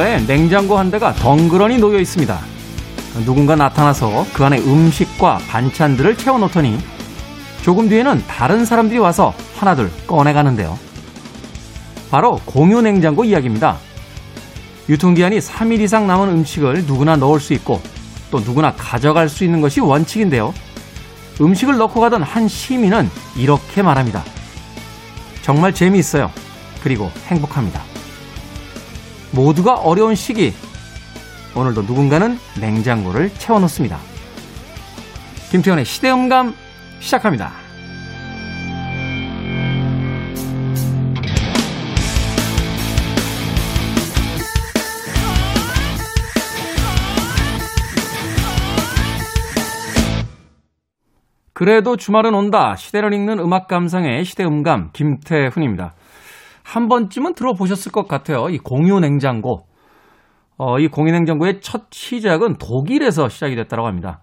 길가에 0.00 0.26
냉장고 0.26 0.78
한 0.78 0.90
대가 0.90 1.12
덩그러니 1.12 1.78
놓여 1.78 1.98
있습니다. 2.00 2.38
누군가 3.26 3.54
나타나서 3.54 4.24
그 4.32 4.44
안에 4.44 4.58
음식과 4.58 5.40
반찬들을 5.48 6.16
채워놓더니 6.16 6.78
조금 7.62 7.88
뒤에는 7.88 8.24
다른 8.26 8.64
사람들이 8.64 8.98
와서 8.98 9.34
하나둘 9.56 9.90
꺼내가는데요. 10.06 10.78
바로 12.10 12.40
공유 12.46 12.80
냉장고 12.80 13.24
이야기입니다. 13.24 13.76
유통기한이 14.88 15.38
3일 15.38 15.80
이상 15.80 16.06
남은 16.06 16.30
음식을 16.30 16.86
누구나 16.86 17.16
넣을 17.16 17.38
수 17.38 17.52
있고 17.52 17.82
또 18.30 18.40
누구나 18.40 18.72
가져갈 18.72 19.28
수 19.28 19.44
있는 19.44 19.60
것이 19.60 19.80
원칙인데요. 19.80 20.54
음식을 21.40 21.76
넣고 21.76 22.00
가던 22.00 22.22
한 22.22 22.48
시민은 22.48 23.10
이렇게 23.36 23.82
말합니다. 23.82 24.24
정말 25.42 25.74
재미있어요. 25.74 26.30
그리고 26.82 27.10
행복합니다. 27.26 27.89
모두가 29.32 29.76
어려운 29.76 30.14
시기. 30.14 30.52
오늘도 31.56 31.82
누군가는 31.82 32.38
냉장고를 32.60 33.32
채워놓습니다. 33.34 33.98
김태현의 35.50 35.84
시대음감 35.84 36.54
시작합니다. 37.00 37.52
그래도 51.52 51.98
주말은 51.98 52.34
온다. 52.34 52.74
시대를 52.74 53.12
읽는 53.12 53.38
음악 53.38 53.68
감상의 53.68 54.24
시대음감 54.24 54.92
김태훈입니다. 54.94 55.92
한 56.70 56.86
번쯤은 56.86 57.34
들어보셨을 57.34 57.90
것 57.90 58.06
같아요. 58.06 58.48
이 58.48 58.58
공유 58.58 59.00
냉장고. 59.00 59.66
어, 60.56 60.78
이 60.78 60.86
공유 60.86 61.10
냉장고의 61.10 61.60
첫 61.62 61.86
시작은 61.90 62.58
독일에서 62.58 63.28
시작이 63.28 63.56
됐다고 63.56 63.86
합니다. 63.88 64.20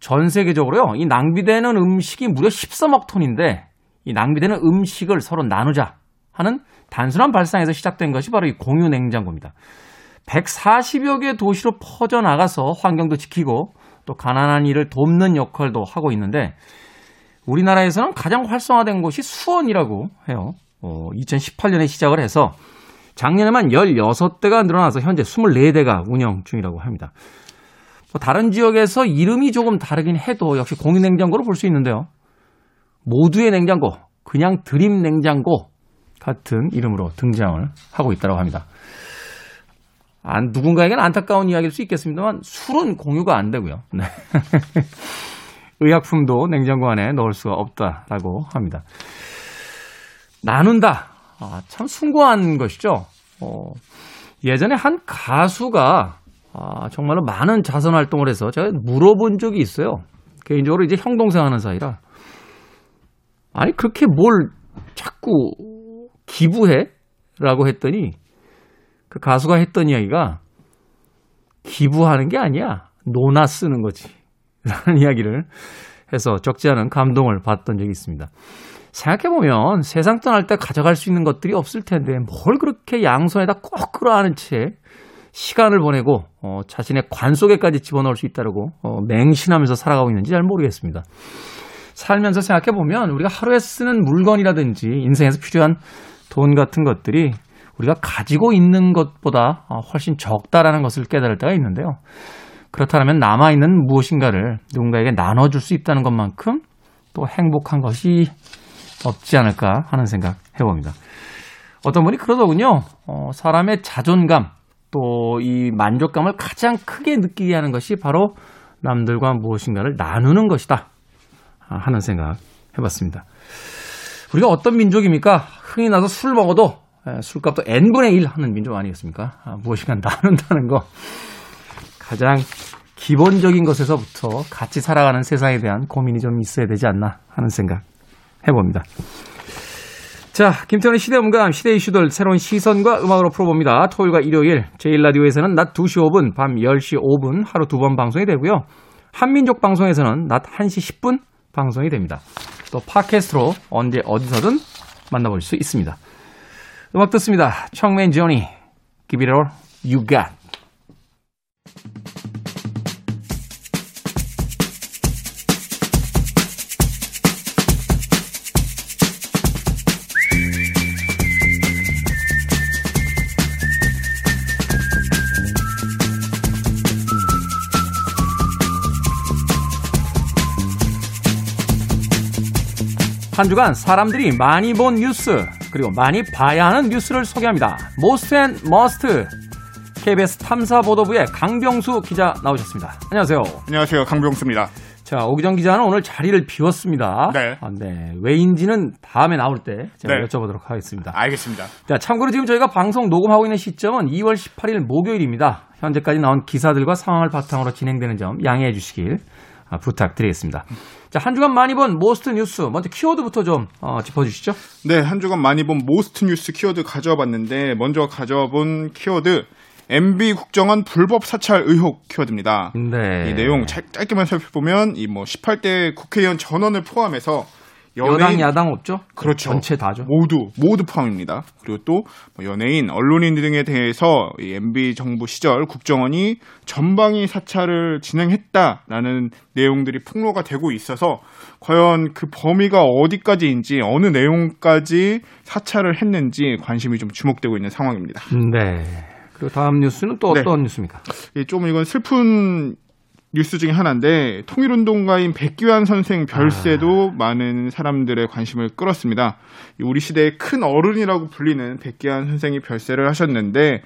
전 0.00 0.28
세계적으로요. 0.28 0.96
이 0.96 1.06
낭비되는 1.06 1.76
음식이 1.76 2.26
무려 2.28 2.48
13억 2.48 3.06
톤인데 3.06 3.66
이 4.04 4.12
낭비되는 4.12 4.56
음식을 4.56 5.20
서로 5.20 5.44
나누자 5.44 5.94
하는 6.32 6.58
단순한 6.90 7.30
발상에서 7.30 7.72
시작된 7.72 8.10
것이 8.10 8.32
바로 8.32 8.48
이 8.48 8.58
공유 8.58 8.88
냉장고입니다. 8.88 9.52
140여 10.26 11.20
개 11.20 11.36
도시로 11.36 11.78
퍼져나가서 11.78 12.72
환경도 12.72 13.16
지키고 13.16 13.74
또 14.06 14.14
가난한 14.14 14.66
이를 14.66 14.88
돕는 14.90 15.36
역할도 15.36 15.84
하고 15.84 16.10
있는데 16.10 16.54
우리나라에서는 17.46 18.14
가장 18.14 18.44
활성화된 18.44 19.02
곳이 19.02 19.22
수원이라고 19.22 20.08
해요. 20.28 20.54
어, 20.84 21.08
2018년에 21.14 21.88
시작을 21.88 22.20
해서 22.20 22.52
작년에만 23.14 23.68
16대가 23.68 24.66
늘어나서 24.66 25.00
현재 25.00 25.22
24대가 25.22 26.04
운영 26.06 26.42
중이라고 26.44 26.78
합니다. 26.78 27.12
뭐 28.12 28.20
다른 28.20 28.50
지역에서 28.50 29.06
이름이 29.06 29.52
조금 29.52 29.78
다르긴 29.78 30.16
해도 30.16 30.58
역시 30.58 30.74
공유 30.76 31.00
냉장고로 31.00 31.42
볼 31.42 31.54
수 31.54 31.66
있는데요. 31.66 32.06
모두의 33.04 33.50
냉장고, 33.50 33.92
그냥 34.24 34.62
드림 34.64 35.02
냉장고 35.02 35.68
같은 36.20 36.68
이름으로 36.72 37.10
등장을 37.16 37.68
하고 37.92 38.12
있다고 38.12 38.36
합니다. 38.36 38.66
안, 40.22 40.50
누군가에게는 40.52 41.02
안타까운 41.02 41.48
이야기일 41.48 41.70
수 41.70 41.82
있겠습니다만 41.82 42.40
술은 42.42 42.96
공유가 42.96 43.36
안 43.36 43.50
되고요. 43.50 43.82
네. 43.92 44.04
의약품도 45.80 46.46
냉장고 46.48 46.88
안에 46.90 47.12
넣을 47.12 47.32
수가 47.32 47.54
없다라고 47.54 48.44
합니다. 48.52 48.84
나눈다. 50.44 51.08
아, 51.40 51.62
참 51.68 51.86
숭고한 51.86 52.58
것이죠. 52.58 53.06
어, 53.40 53.72
예전에 54.44 54.74
한 54.74 55.00
가수가 55.06 56.18
아, 56.52 56.88
정말로 56.90 57.22
많은 57.22 57.62
자선 57.62 57.94
활동을 57.94 58.28
해서 58.28 58.50
제가 58.50 58.70
물어본 58.82 59.38
적이 59.38 59.58
있어요. 59.58 60.02
개인적으로 60.44 60.84
이제 60.84 60.96
형 60.96 61.16
동생 61.16 61.44
하는 61.44 61.58
사이라 61.58 61.98
아니 63.54 63.72
그렇게 63.72 64.06
뭘 64.06 64.50
자꾸 64.94 65.52
기부해? 66.26 66.90
라고 67.40 67.66
했더니 67.66 68.12
그 69.08 69.18
가수가 69.18 69.56
했던 69.56 69.88
이야기가 69.88 70.40
기부하는 71.64 72.28
게 72.28 72.38
아니야. 72.38 72.88
노나 73.04 73.46
쓰는 73.46 73.82
거지. 73.82 74.08
라는 74.64 75.00
이야기를 75.00 75.44
해서 76.12 76.36
적지 76.36 76.68
않은 76.70 76.90
감동을 76.90 77.42
받던 77.42 77.78
적이 77.78 77.90
있습니다. 77.90 78.28
생각해보면 78.94 79.82
세상 79.82 80.20
떠날 80.20 80.46
때 80.46 80.56
가져갈 80.56 80.94
수 80.94 81.10
있는 81.10 81.24
것들이 81.24 81.52
없을 81.52 81.82
텐데 81.82 82.12
뭘 82.12 82.58
그렇게 82.58 83.02
양손에다 83.02 83.54
꼭 83.54 83.90
끌어안은 83.92 84.36
채 84.36 84.76
시간을 85.32 85.80
보내고 85.80 86.22
어, 86.42 86.60
자신의 86.68 87.08
관 87.10 87.34
속에까지 87.34 87.80
집어넣을 87.80 88.14
수 88.14 88.24
있다고 88.24 88.68
어, 88.82 89.00
맹신하면서 89.08 89.74
살아가고 89.74 90.10
있는지 90.10 90.30
잘 90.30 90.42
모르겠습니다. 90.42 91.02
살면서 91.94 92.40
생각해보면 92.40 93.10
우리가 93.10 93.28
하루에 93.28 93.58
쓰는 93.58 94.04
물건이라든지 94.04 94.86
인생에서 94.86 95.40
필요한 95.40 95.76
돈 96.30 96.54
같은 96.54 96.84
것들이 96.84 97.32
우리가 97.78 97.94
가지고 98.00 98.52
있는 98.52 98.92
것보다 98.92 99.66
어, 99.68 99.80
훨씬 99.80 100.16
적다라는 100.16 100.82
것을 100.82 101.04
깨달을 101.04 101.38
때가 101.38 101.52
있는데요. 101.54 101.98
그렇다면 102.70 103.18
남아있는 103.18 103.86
무엇인가를 103.86 104.58
누군가에게 104.72 105.10
나눠줄 105.10 105.60
수 105.60 105.74
있다는 105.74 106.04
것만큼 106.04 106.60
또 107.12 107.26
행복한 107.26 107.80
것이 107.80 108.28
없지 109.04 109.36
않을까 109.36 109.84
하는 109.88 110.06
생각 110.06 110.36
해봅니다. 110.58 110.92
어떤 111.84 112.04
분이 112.04 112.16
그러더군요. 112.16 112.82
어, 113.06 113.30
사람의 113.32 113.82
자존감 113.82 114.48
또 114.90 115.24
이 115.40 115.70
만족감을 115.72 116.34
가장 116.36 116.76
크게 116.84 117.16
느끼게 117.16 117.54
하는 117.54 117.72
것이 117.72 117.96
바로 117.96 118.34
남들과 118.80 119.34
무엇인가를 119.34 119.96
나누는 119.96 120.48
것이다 120.48 120.88
하는 121.58 122.00
생각 122.00 122.36
해봤습니다. 122.78 123.24
우리가 124.32 124.48
어떤 124.48 124.76
민족입니까? 124.76 125.38
흥이 125.38 125.88
나서 125.88 126.06
술 126.06 126.34
먹어도 126.34 126.78
예, 127.06 127.20
술값도 127.20 127.64
n분의 127.66 128.14
1 128.14 128.26
하는 128.26 128.52
민족 128.54 128.74
아니겠습니까? 128.74 129.32
아, 129.44 129.56
무엇인가 129.62 129.94
나눈다는 129.94 130.68
거. 130.68 130.84
가장 131.98 132.36
기본적인 132.96 133.64
것에서부터 133.64 134.42
같이 134.50 134.80
살아가는 134.80 135.22
세상에 135.22 135.58
대한 135.58 135.86
고민이 135.86 136.20
좀 136.20 136.40
있어야 136.40 136.66
되지 136.66 136.86
않나 136.86 137.18
하는 137.28 137.48
생각 137.48 137.82
해봅니다. 138.48 138.82
자, 140.32 140.50
김태원의 140.66 140.98
시대음감, 140.98 141.52
시대 141.52 141.72
이슈들 141.74 142.10
새로운 142.10 142.38
시선과 142.38 143.02
음악으로 143.02 143.30
풀어봅니다. 143.30 143.86
토요일과 143.86 144.18
일요일, 144.20 144.64
제1라디오에서는 144.78 145.54
낮 145.54 145.72
2시 145.74 146.02
5분, 146.02 146.34
밤 146.34 146.56
10시 146.56 146.98
5분 147.00 147.44
하루 147.46 147.66
두 147.66 147.78
번 147.78 147.94
방송이 147.94 148.26
되고요. 148.26 148.64
한민족 149.12 149.60
방송에서는 149.60 150.26
낮 150.26 150.42
1시 150.42 151.00
10분 151.00 151.20
방송이 151.52 151.88
됩니다. 151.88 152.18
또 152.72 152.80
팟캐스트로 152.80 153.52
언제 153.70 154.00
어디서든 154.04 154.58
만나볼 155.12 155.40
수 155.40 155.54
있습니다. 155.54 155.96
음악 156.96 157.10
듣습니다. 157.10 157.52
청맨 157.72 158.10
조니, 158.10 158.42
Give 159.06 159.24
it 159.24 159.30
all 159.30 159.46
you 159.84 160.04
got. 160.04 160.32
한 183.36 183.48
주간 183.48 183.74
사람들이 183.74 184.36
많이 184.36 184.72
본 184.74 184.94
뉴스 184.94 185.44
그리고 185.72 185.90
많이 185.90 186.22
봐야 186.22 186.68
하는 186.68 186.88
뉴스를 186.88 187.24
소개합니다. 187.24 187.76
Most 188.00 188.32
and 188.36 188.56
Must 188.70 189.26
KBS 190.04 190.38
탐사보도부의 190.38 191.26
강병수 191.32 192.02
기자 192.02 192.32
나오셨습니다. 192.44 192.94
안녕하세요. 193.10 193.42
안녕하세요. 193.66 194.04
강병수입니다. 194.04 194.68
자, 195.02 195.26
오기정 195.26 195.56
기자는 195.56 195.84
오늘 195.84 196.02
자리를 196.02 196.46
비웠습니다. 196.46 197.30
네. 197.34 197.58
아, 197.60 197.70
네. 197.76 198.14
왜인지는 198.22 198.92
다음에 199.02 199.36
나올 199.36 199.58
때 199.64 199.90
제가 199.96 200.14
네. 200.14 200.24
여쭤보도록 200.24 200.66
하겠습니다. 200.66 201.10
알겠습니다. 201.12 201.64
자, 201.88 201.98
참고로 201.98 202.30
지금 202.30 202.46
저희가 202.46 202.68
방송 202.68 203.08
녹음하고 203.08 203.46
있는 203.46 203.56
시점은 203.56 204.06
2월 204.06 204.34
18일 204.34 204.78
목요일입니다. 204.86 205.62
현재까지 205.80 206.20
나온 206.20 206.44
기사들과 206.44 206.94
상황을 206.94 207.30
바탕으로 207.30 207.72
진행되는 207.72 208.16
점 208.16 208.38
양해해 208.44 208.72
주시길 208.72 209.18
아, 209.70 209.78
부탁드리겠습니다. 209.78 210.64
자, 211.14 211.20
한 211.20 211.36
주간 211.36 211.54
많이 211.54 211.76
본 211.76 212.00
most 212.00 212.30
뉴스 212.30 212.62
먼저 212.62 212.88
키워드부터 212.88 213.44
좀 213.44 213.68
어, 213.80 214.00
짚어주시죠. 214.02 214.52
네, 214.82 214.98
한 214.98 215.20
주간 215.20 215.38
많이 215.38 215.62
본 215.62 215.78
most 215.86 216.24
뉴스 216.24 216.50
키워드 216.50 216.82
가져와 216.82 217.14
봤는데 217.14 217.76
먼저 217.76 218.08
가져와 218.08 218.48
본 218.48 218.92
키워드 218.92 219.44
MB 219.88 220.32
국정원 220.32 220.82
불법 220.82 221.24
사찰 221.24 221.62
의혹 221.66 222.08
키워드입니다. 222.08 222.72
네. 222.74 223.30
이 223.30 223.34
내용 223.34 223.64
짧, 223.64 223.92
짧게만 223.92 224.26
살펴보면 224.26 224.94
이 224.96 225.06
뭐 225.06 225.22
18대 225.22 225.94
국회의원 225.94 226.36
전원을 226.36 226.82
포함해서 226.82 227.46
여당 227.96 228.40
야당 228.40 228.68
없죠? 228.72 229.00
그렇죠. 229.14 229.50
전체 229.50 229.76
다죠. 229.76 230.04
모두 230.04 230.50
모두 230.58 230.84
포함입니다. 230.84 231.44
그리고 231.62 231.84
또뭐 231.84 232.44
연예인, 232.44 232.90
언론인 232.90 233.34
등에 233.34 233.62
대해서 233.62 234.30
이 234.40 234.52
MB 234.52 234.94
정부 234.94 235.26
시절 235.26 235.66
국정원이 235.66 236.36
전방위 236.64 237.26
사찰을 237.26 238.00
진행했다라는 238.00 239.30
내용들이 239.54 240.00
폭로가 240.00 240.42
되고 240.42 240.72
있어서 240.72 241.20
과연 241.60 242.14
그 242.14 242.26
범위가 242.32 242.82
어디까지인지 242.82 243.80
어느 243.80 244.06
내용까지 244.06 245.20
사찰을 245.44 246.00
했는지 246.00 246.56
관심이 246.60 246.98
좀 246.98 247.10
주목되고 247.10 247.56
있는 247.56 247.70
상황입니다. 247.70 248.22
네. 248.52 248.84
그 249.34 249.48
다음 249.48 249.80
뉴스는 249.80 250.18
또 250.20 250.32
네. 250.32 250.40
어떤 250.40 250.62
뉴스입니까? 250.62 251.00
예, 251.36 251.44
좀 251.44 251.66
이건 251.66 251.84
슬픈 251.84 252.76
뉴스 253.34 253.58
중에 253.58 253.72
하나인데 253.72 254.42
통일운동가인 254.46 255.32
백규환 255.32 255.86
선생 255.86 256.24
별세도 256.24 257.10
많은 257.18 257.68
사람들의 257.68 258.28
관심을 258.28 258.70
끌었습니다. 258.76 259.38
이 259.80 259.82
우리 259.82 259.98
시대의 259.98 260.38
큰 260.38 260.62
어른이라고 260.62 261.26
불리는 261.30 261.78
백규환 261.78 262.28
선생이 262.28 262.60
별세를 262.60 263.08
하셨는데 263.08 263.82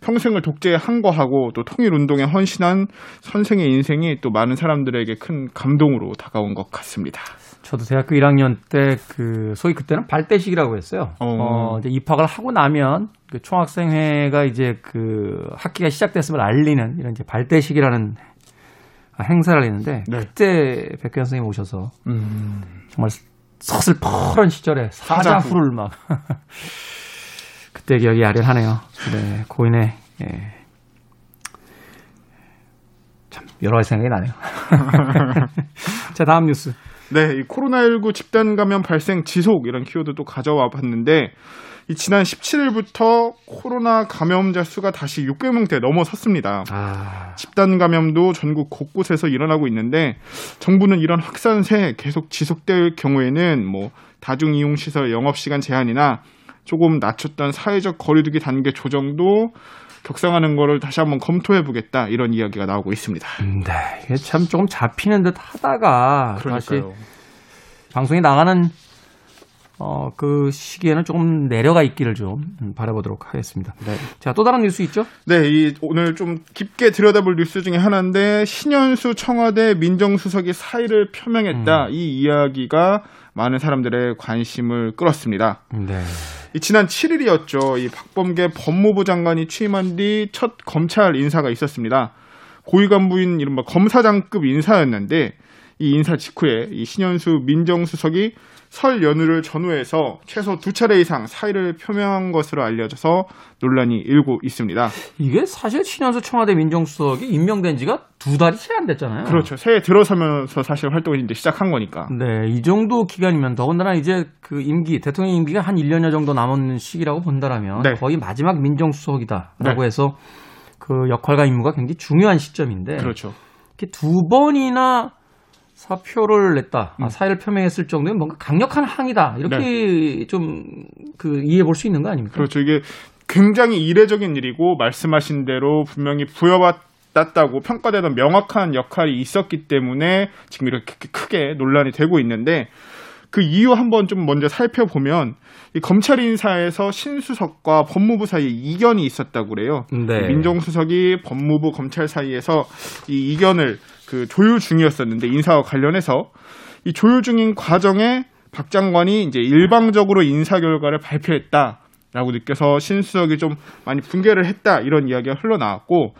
평생을 0.00 0.42
독재에 0.42 0.74
항거하고 0.74 1.52
또 1.54 1.62
통일운동에 1.64 2.24
헌신한 2.24 2.88
선생의 3.20 3.68
인생이 3.68 4.20
또 4.20 4.30
많은 4.30 4.56
사람들에게 4.56 5.14
큰 5.20 5.48
감동으로 5.54 6.12
다가온 6.14 6.54
것 6.54 6.68
같습니다. 6.70 7.20
저도 7.62 7.84
대학교 7.84 8.16
1학년 8.16 8.56
때 8.68 8.96
그 9.14 9.52
소위 9.54 9.74
그때는 9.74 10.06
발대식이라고 10.06 10.76
했어요. 10.76 11.10
어. 11.20 11.26
어, 11.26 11.78
이제 11.78 11.88
입학을 11.88 12.24
하고 12.24 12.50
나면 12.50 13.08
그 13.30 13.40
총학생회가 13.42 14.44
이제 14.44 14.78
그 14.82 15.48
학기가 15.56 15.90
시작됐음을 15.90 16.40
알리는 16.40 16.96
이런 16.98 17.12
이제 17.12 17.24
발대식이라는 17.24 18.14
행사를 19.24 19.62
했는데 19.62 20.04
네. 20.06 20.18
그때 20.18 20.88
백현 21.02 21.24
선생님 21.24 21.46
오셔서 21.48 21.90
음, 22.06 22.62
정말 22.90 23.10
서슬퍼런 23.60 24.48
시절에 24.48 24.88
사자후를 24.92 25.42
사자후. 25.42 25.74
막 25.74 25.90
그때 27.72 27.96
기억이 27.98 28.24
아련하네요. 28.24 28.68
네, 29.12 29.44
고인의 29.48 29.92
예. 30.22 30.54
참 33.30 33.46
여러 33.62 33.76
가지 33.78 33.90
생각이 33.90 34.08
나네요. 34.08 34.32
자 36.14 36.24
다음 36.24 36.46
뉴스. 36.46 36.72
네, 37.10 37.36
이 37.36 37.42
코로나19 37.44 38.14
집단 38.14 38.54
감염 38.56 38.82
발생 38.82 39.24
지속 39.24 39.66
이런 39.66 39.82
키워드 39.84 40.14
또 40.14 40.24
가져와 40.24 40.68
봤는데 40.70 41.24
이 41.24 41.30
지난 41.96 42.22
17일부터 42.22 43.32
코로나 43.46 44.06
감염자 44.06 44.62
수가 44.62 44.90
다시 44.90 45.26
600명대 45.26 45.80
넘어섰습니다. 45.80 46.64
아, 46.70 47.34
집단 47.36 47.78
감염도 47.78 48.34
전국 48.34 48.68
곳곳에서 48.68 49.28
일어나고 49.28 49.66
있는데 49.68 50.16
정부는 50.58 50.98
이런 50.98 51.20
확산세 51.20 51.94
계속 51.96 52.30
지속될 52.30 52.96
경우에는 52.96 53.66
뭐 53.66 53.90
다중 54.20 54.54
이용 54.54 54.76
시설 54.76 55.10
영업 55.12 55.38
시간 55.38 55.60
제한이나 55.60 56.20
조금 56.64 56.98
낮췄던 56.98 57.52
사회적 57.52 57.96
거리두기 57.96 58.40
단계 58.40 58.72
조정도 58.72 59.52
격상하는 60.02 60.56
거를 60.56 60.80
다시 60.80 61.00
한번 61.00 61.18
검토해 61.18 61.64
보겠다 61.64 62.08
이런 62.08 62.34
이야기가 62.34 62.66
나오고 62.66 62.92
있습니다. 62.92 63.26
네, 63.64 64.04
이게 64.04 64.16
참 64.16 64.42
조금 64.42 64.66
잡히는 64.66 65.22
듯 65.22 65.34
하다가 65.36 66.36
다시 66.42 66.68
그러니까요. 66.68 66.94
방송이 67.92 68.20
나가는 68.20 68.70
어, 69.78 70.12
그 70.16 70.50
시기에는 70.52 71.04
조금 71.04 71.48
내려가 71.48 71.82
있기를 71.82 72.14
좀 72.14 72.56
음, 72.60 72.74
바라보도록 72.74 73.28
하겠습니다. 73.28 73.74
자, 74.18 74.32
또 74.32 74.42
다른 74.44 74.62
뉴스 74.62 74.82
있죠? 74.82 75.06
네, 75.24 75.48
이 75.48 75.74
오늘 75.80 76.16
좀 76.16 76.38
깊게 76.54 76.90
들여다볼 76.90 77.36
뉴스 77.36 77.62
중에 77.62 77.76
하나인데 77.76 78.44
신현수 78.44 79.14
청와대 79.14 79.74
민정수석이 79.74 80.52
사의를 80.52 81.12
표명했다 81.12 81.88
이 81.90 82.20
이야기가 82.20 83.04
많은 83.34 83.58
사람들의 83.60 84.16
관심을 84.18 84.92
끌었습니다. 84.96 85.60
네. 85.72 86.02
이 86.54 86.60
지난 86.60 86.86
7일이었죠. 86.86 87.78
이 87.78 87.88
박범계 87.88 88.48
법무부 88.56 89.04
장관이 89.04 89.46
취임한 89.46 89.94
뒤 89.96 90.28
첫 90.32 90.56
검찰 90.64 91.14
인사가 91.14 91.50
있었습니다. 91.50 92.12
고위 92.64 92.88
간부인 92.88 93.40
이른바 93.40 93.62
검사장급 93.62 94.44
인사였는데 94.44 95.34
이 95.78 95.90
인사 95.90 96.16
직후에 96.16 96.68
이 96.72 96.84
신현수 96.84 97.42
민정수석이 97.44 98.34
설 98.70 99.02
연휴를 99.02 99.42
전후해서 99.42 100.18
최소 100.26 100.56
두 100.56 100.72
차례 100.72 101.00
이상 101.00 101.26
사의를 101.26 101.76
표명한 101.76 102.32
것으로 102.32 102.62
알려져서 102.62 103.24
논란이 103.62 103.96
일고 103.96 104.38
있습니다. 104.42 104.88
이게 105.18 105.46
사실 105.46 105.84
신현수 105.84 106.20
청와대 106.20 106.54
민정수석이 106.54 107.26
임명된 107.26 107.76
지가 107.76 108.02
두 108.18 108.36
달이 108.36 108.56
채 108.56 108.74
안 108.74 108.86
됐잖아요. 108.86 109.24
그렇죠. 109.24 109.56
새해 109.56 109.80
들어서면서 109.80 110.62
사실 110.62 110.92
활동을 110.92 111.20
이제 111.20 111.34
시작한 111.34 111.70
거니까. 111.70 112.08
네, 112.16 112.48
이 112.48 112.62
정도 112.62 113.04
기간이면 113.04 113.54
더군다나 113.54 113.94
이제 113.94 114.26
그 114.40 114.60
임기, 114.60 115.00
대통령 115.00 115.34
임기가 115.34 115.60
한 115.60 115.76
1년여 115.76 116.10
정도 116.12 116.32
남은 116.32 116.78
시기라고 116.78 117.20
본다라면 117.22 117.82
네. 117.82 117.94
거의 117.94 118.16
마지막 118.16 118.60
민정수석이다라고 118.60 119.80
네. 119.80 119.84
해서 119.84 120.16
그 120.78 121.08
역할과 121.10 121.44
임무가 121.44 121.72
굉장히 121.72 121.96
중요한 121.96 122.38
시점인데 122.38 122.96
그렇죠. 122.96 123.32
이렇게 123.78 123.90
두 123.90 124.28
번이나 124.30 125.12
사표를 125.78 126.56
냈다, 126.56 126.96
음. 126.98 127.04
아, 127.04 127.08
사의를 127.08 127.38
표명했을 127.38 127.86
정도면 127.86 128.18
뭔가 128.18 128.36
강력한 128.36 128.82
항의다 128.82 129.36
이렇게 129.38 130.26
좀그 130.26 131.42
이해해 131.44 131.62
볼 131.62 131.76
수 131.76 131.86
있는 131.86 132.02
거 132.02 132.10
아닙니까? 132.10 132.32
네. 132.32 132.36
그렇죠. 132.36 132.58
이게 132.58 132.80
굉장히 133.28 133.86
이례적인 133.86 134.34
일이고 134.34 134.76
말씀하신 134.76 135.44
대로 135.44 135.84
분명히 135.84 136.24
부여받았다고 136.24 137.60
평가되던 137.60 138.16
명확한 138.16 138.74
역할이 138.74 139.20
있었기 139.20 139.68
때문에 139.68 140.30
지금 140.50 140.66
이렇게 140.66 140.94
크게 141.12 141.54
논란이 141.56 141.92
되고 141.92 142.18
있는데 142.18 142.66
그 143.30 143.40
이유 143.40 143.72
한번 143.72 144.08
좀 144.08 144.26
먼저 144.26 144.48
살펴보면 144.48 145.36
이 145.74 145.80
검찰 145.80 146.18
인사에서 146.18 146.90
신수석과 146.90 147.84
법무부 147.84 148.26
사이에 148.26 148.48
이견이 148.48 149.04
있었다고 149.04 149.50
그래요. 149.50 149.86
네. 149.92 150.26
민정수석이 150.26 151.22
법무부 151.22 151.70
검찰 151.70 152.08
사이에서 152.08 152.66
이 153.06 153.32
이견을 153.32 153.78
그 154.08 154.26
조율 154.26 154.58
중이었었는데 154.58 155.26
인사와 155.26 155.62
관련해서 155.62 156.30
이 156.84 156.92
조율 156.92 157.22
중인 157.22 157.54
과정에 157.54 158.24
박 158.50 158.70
장관이 158.70 159.24
이제 159.24 159.40
일방적으로 159.40 160.22
인사 160.22 160.58
결과를 160.60 160.98
발표했다 160.98 161.80
라고 162.14 162.32
느껴서 162.32 162.78
신수석이 162.78 163.36
좀 163.36 163.56
많이 163.84 164.00
붕괴를 164.00 164.46
했다 164.46 164.80
이런 164.80 165.08
이야기가 165.08 165.34
흘러나왔고 165.34 166.14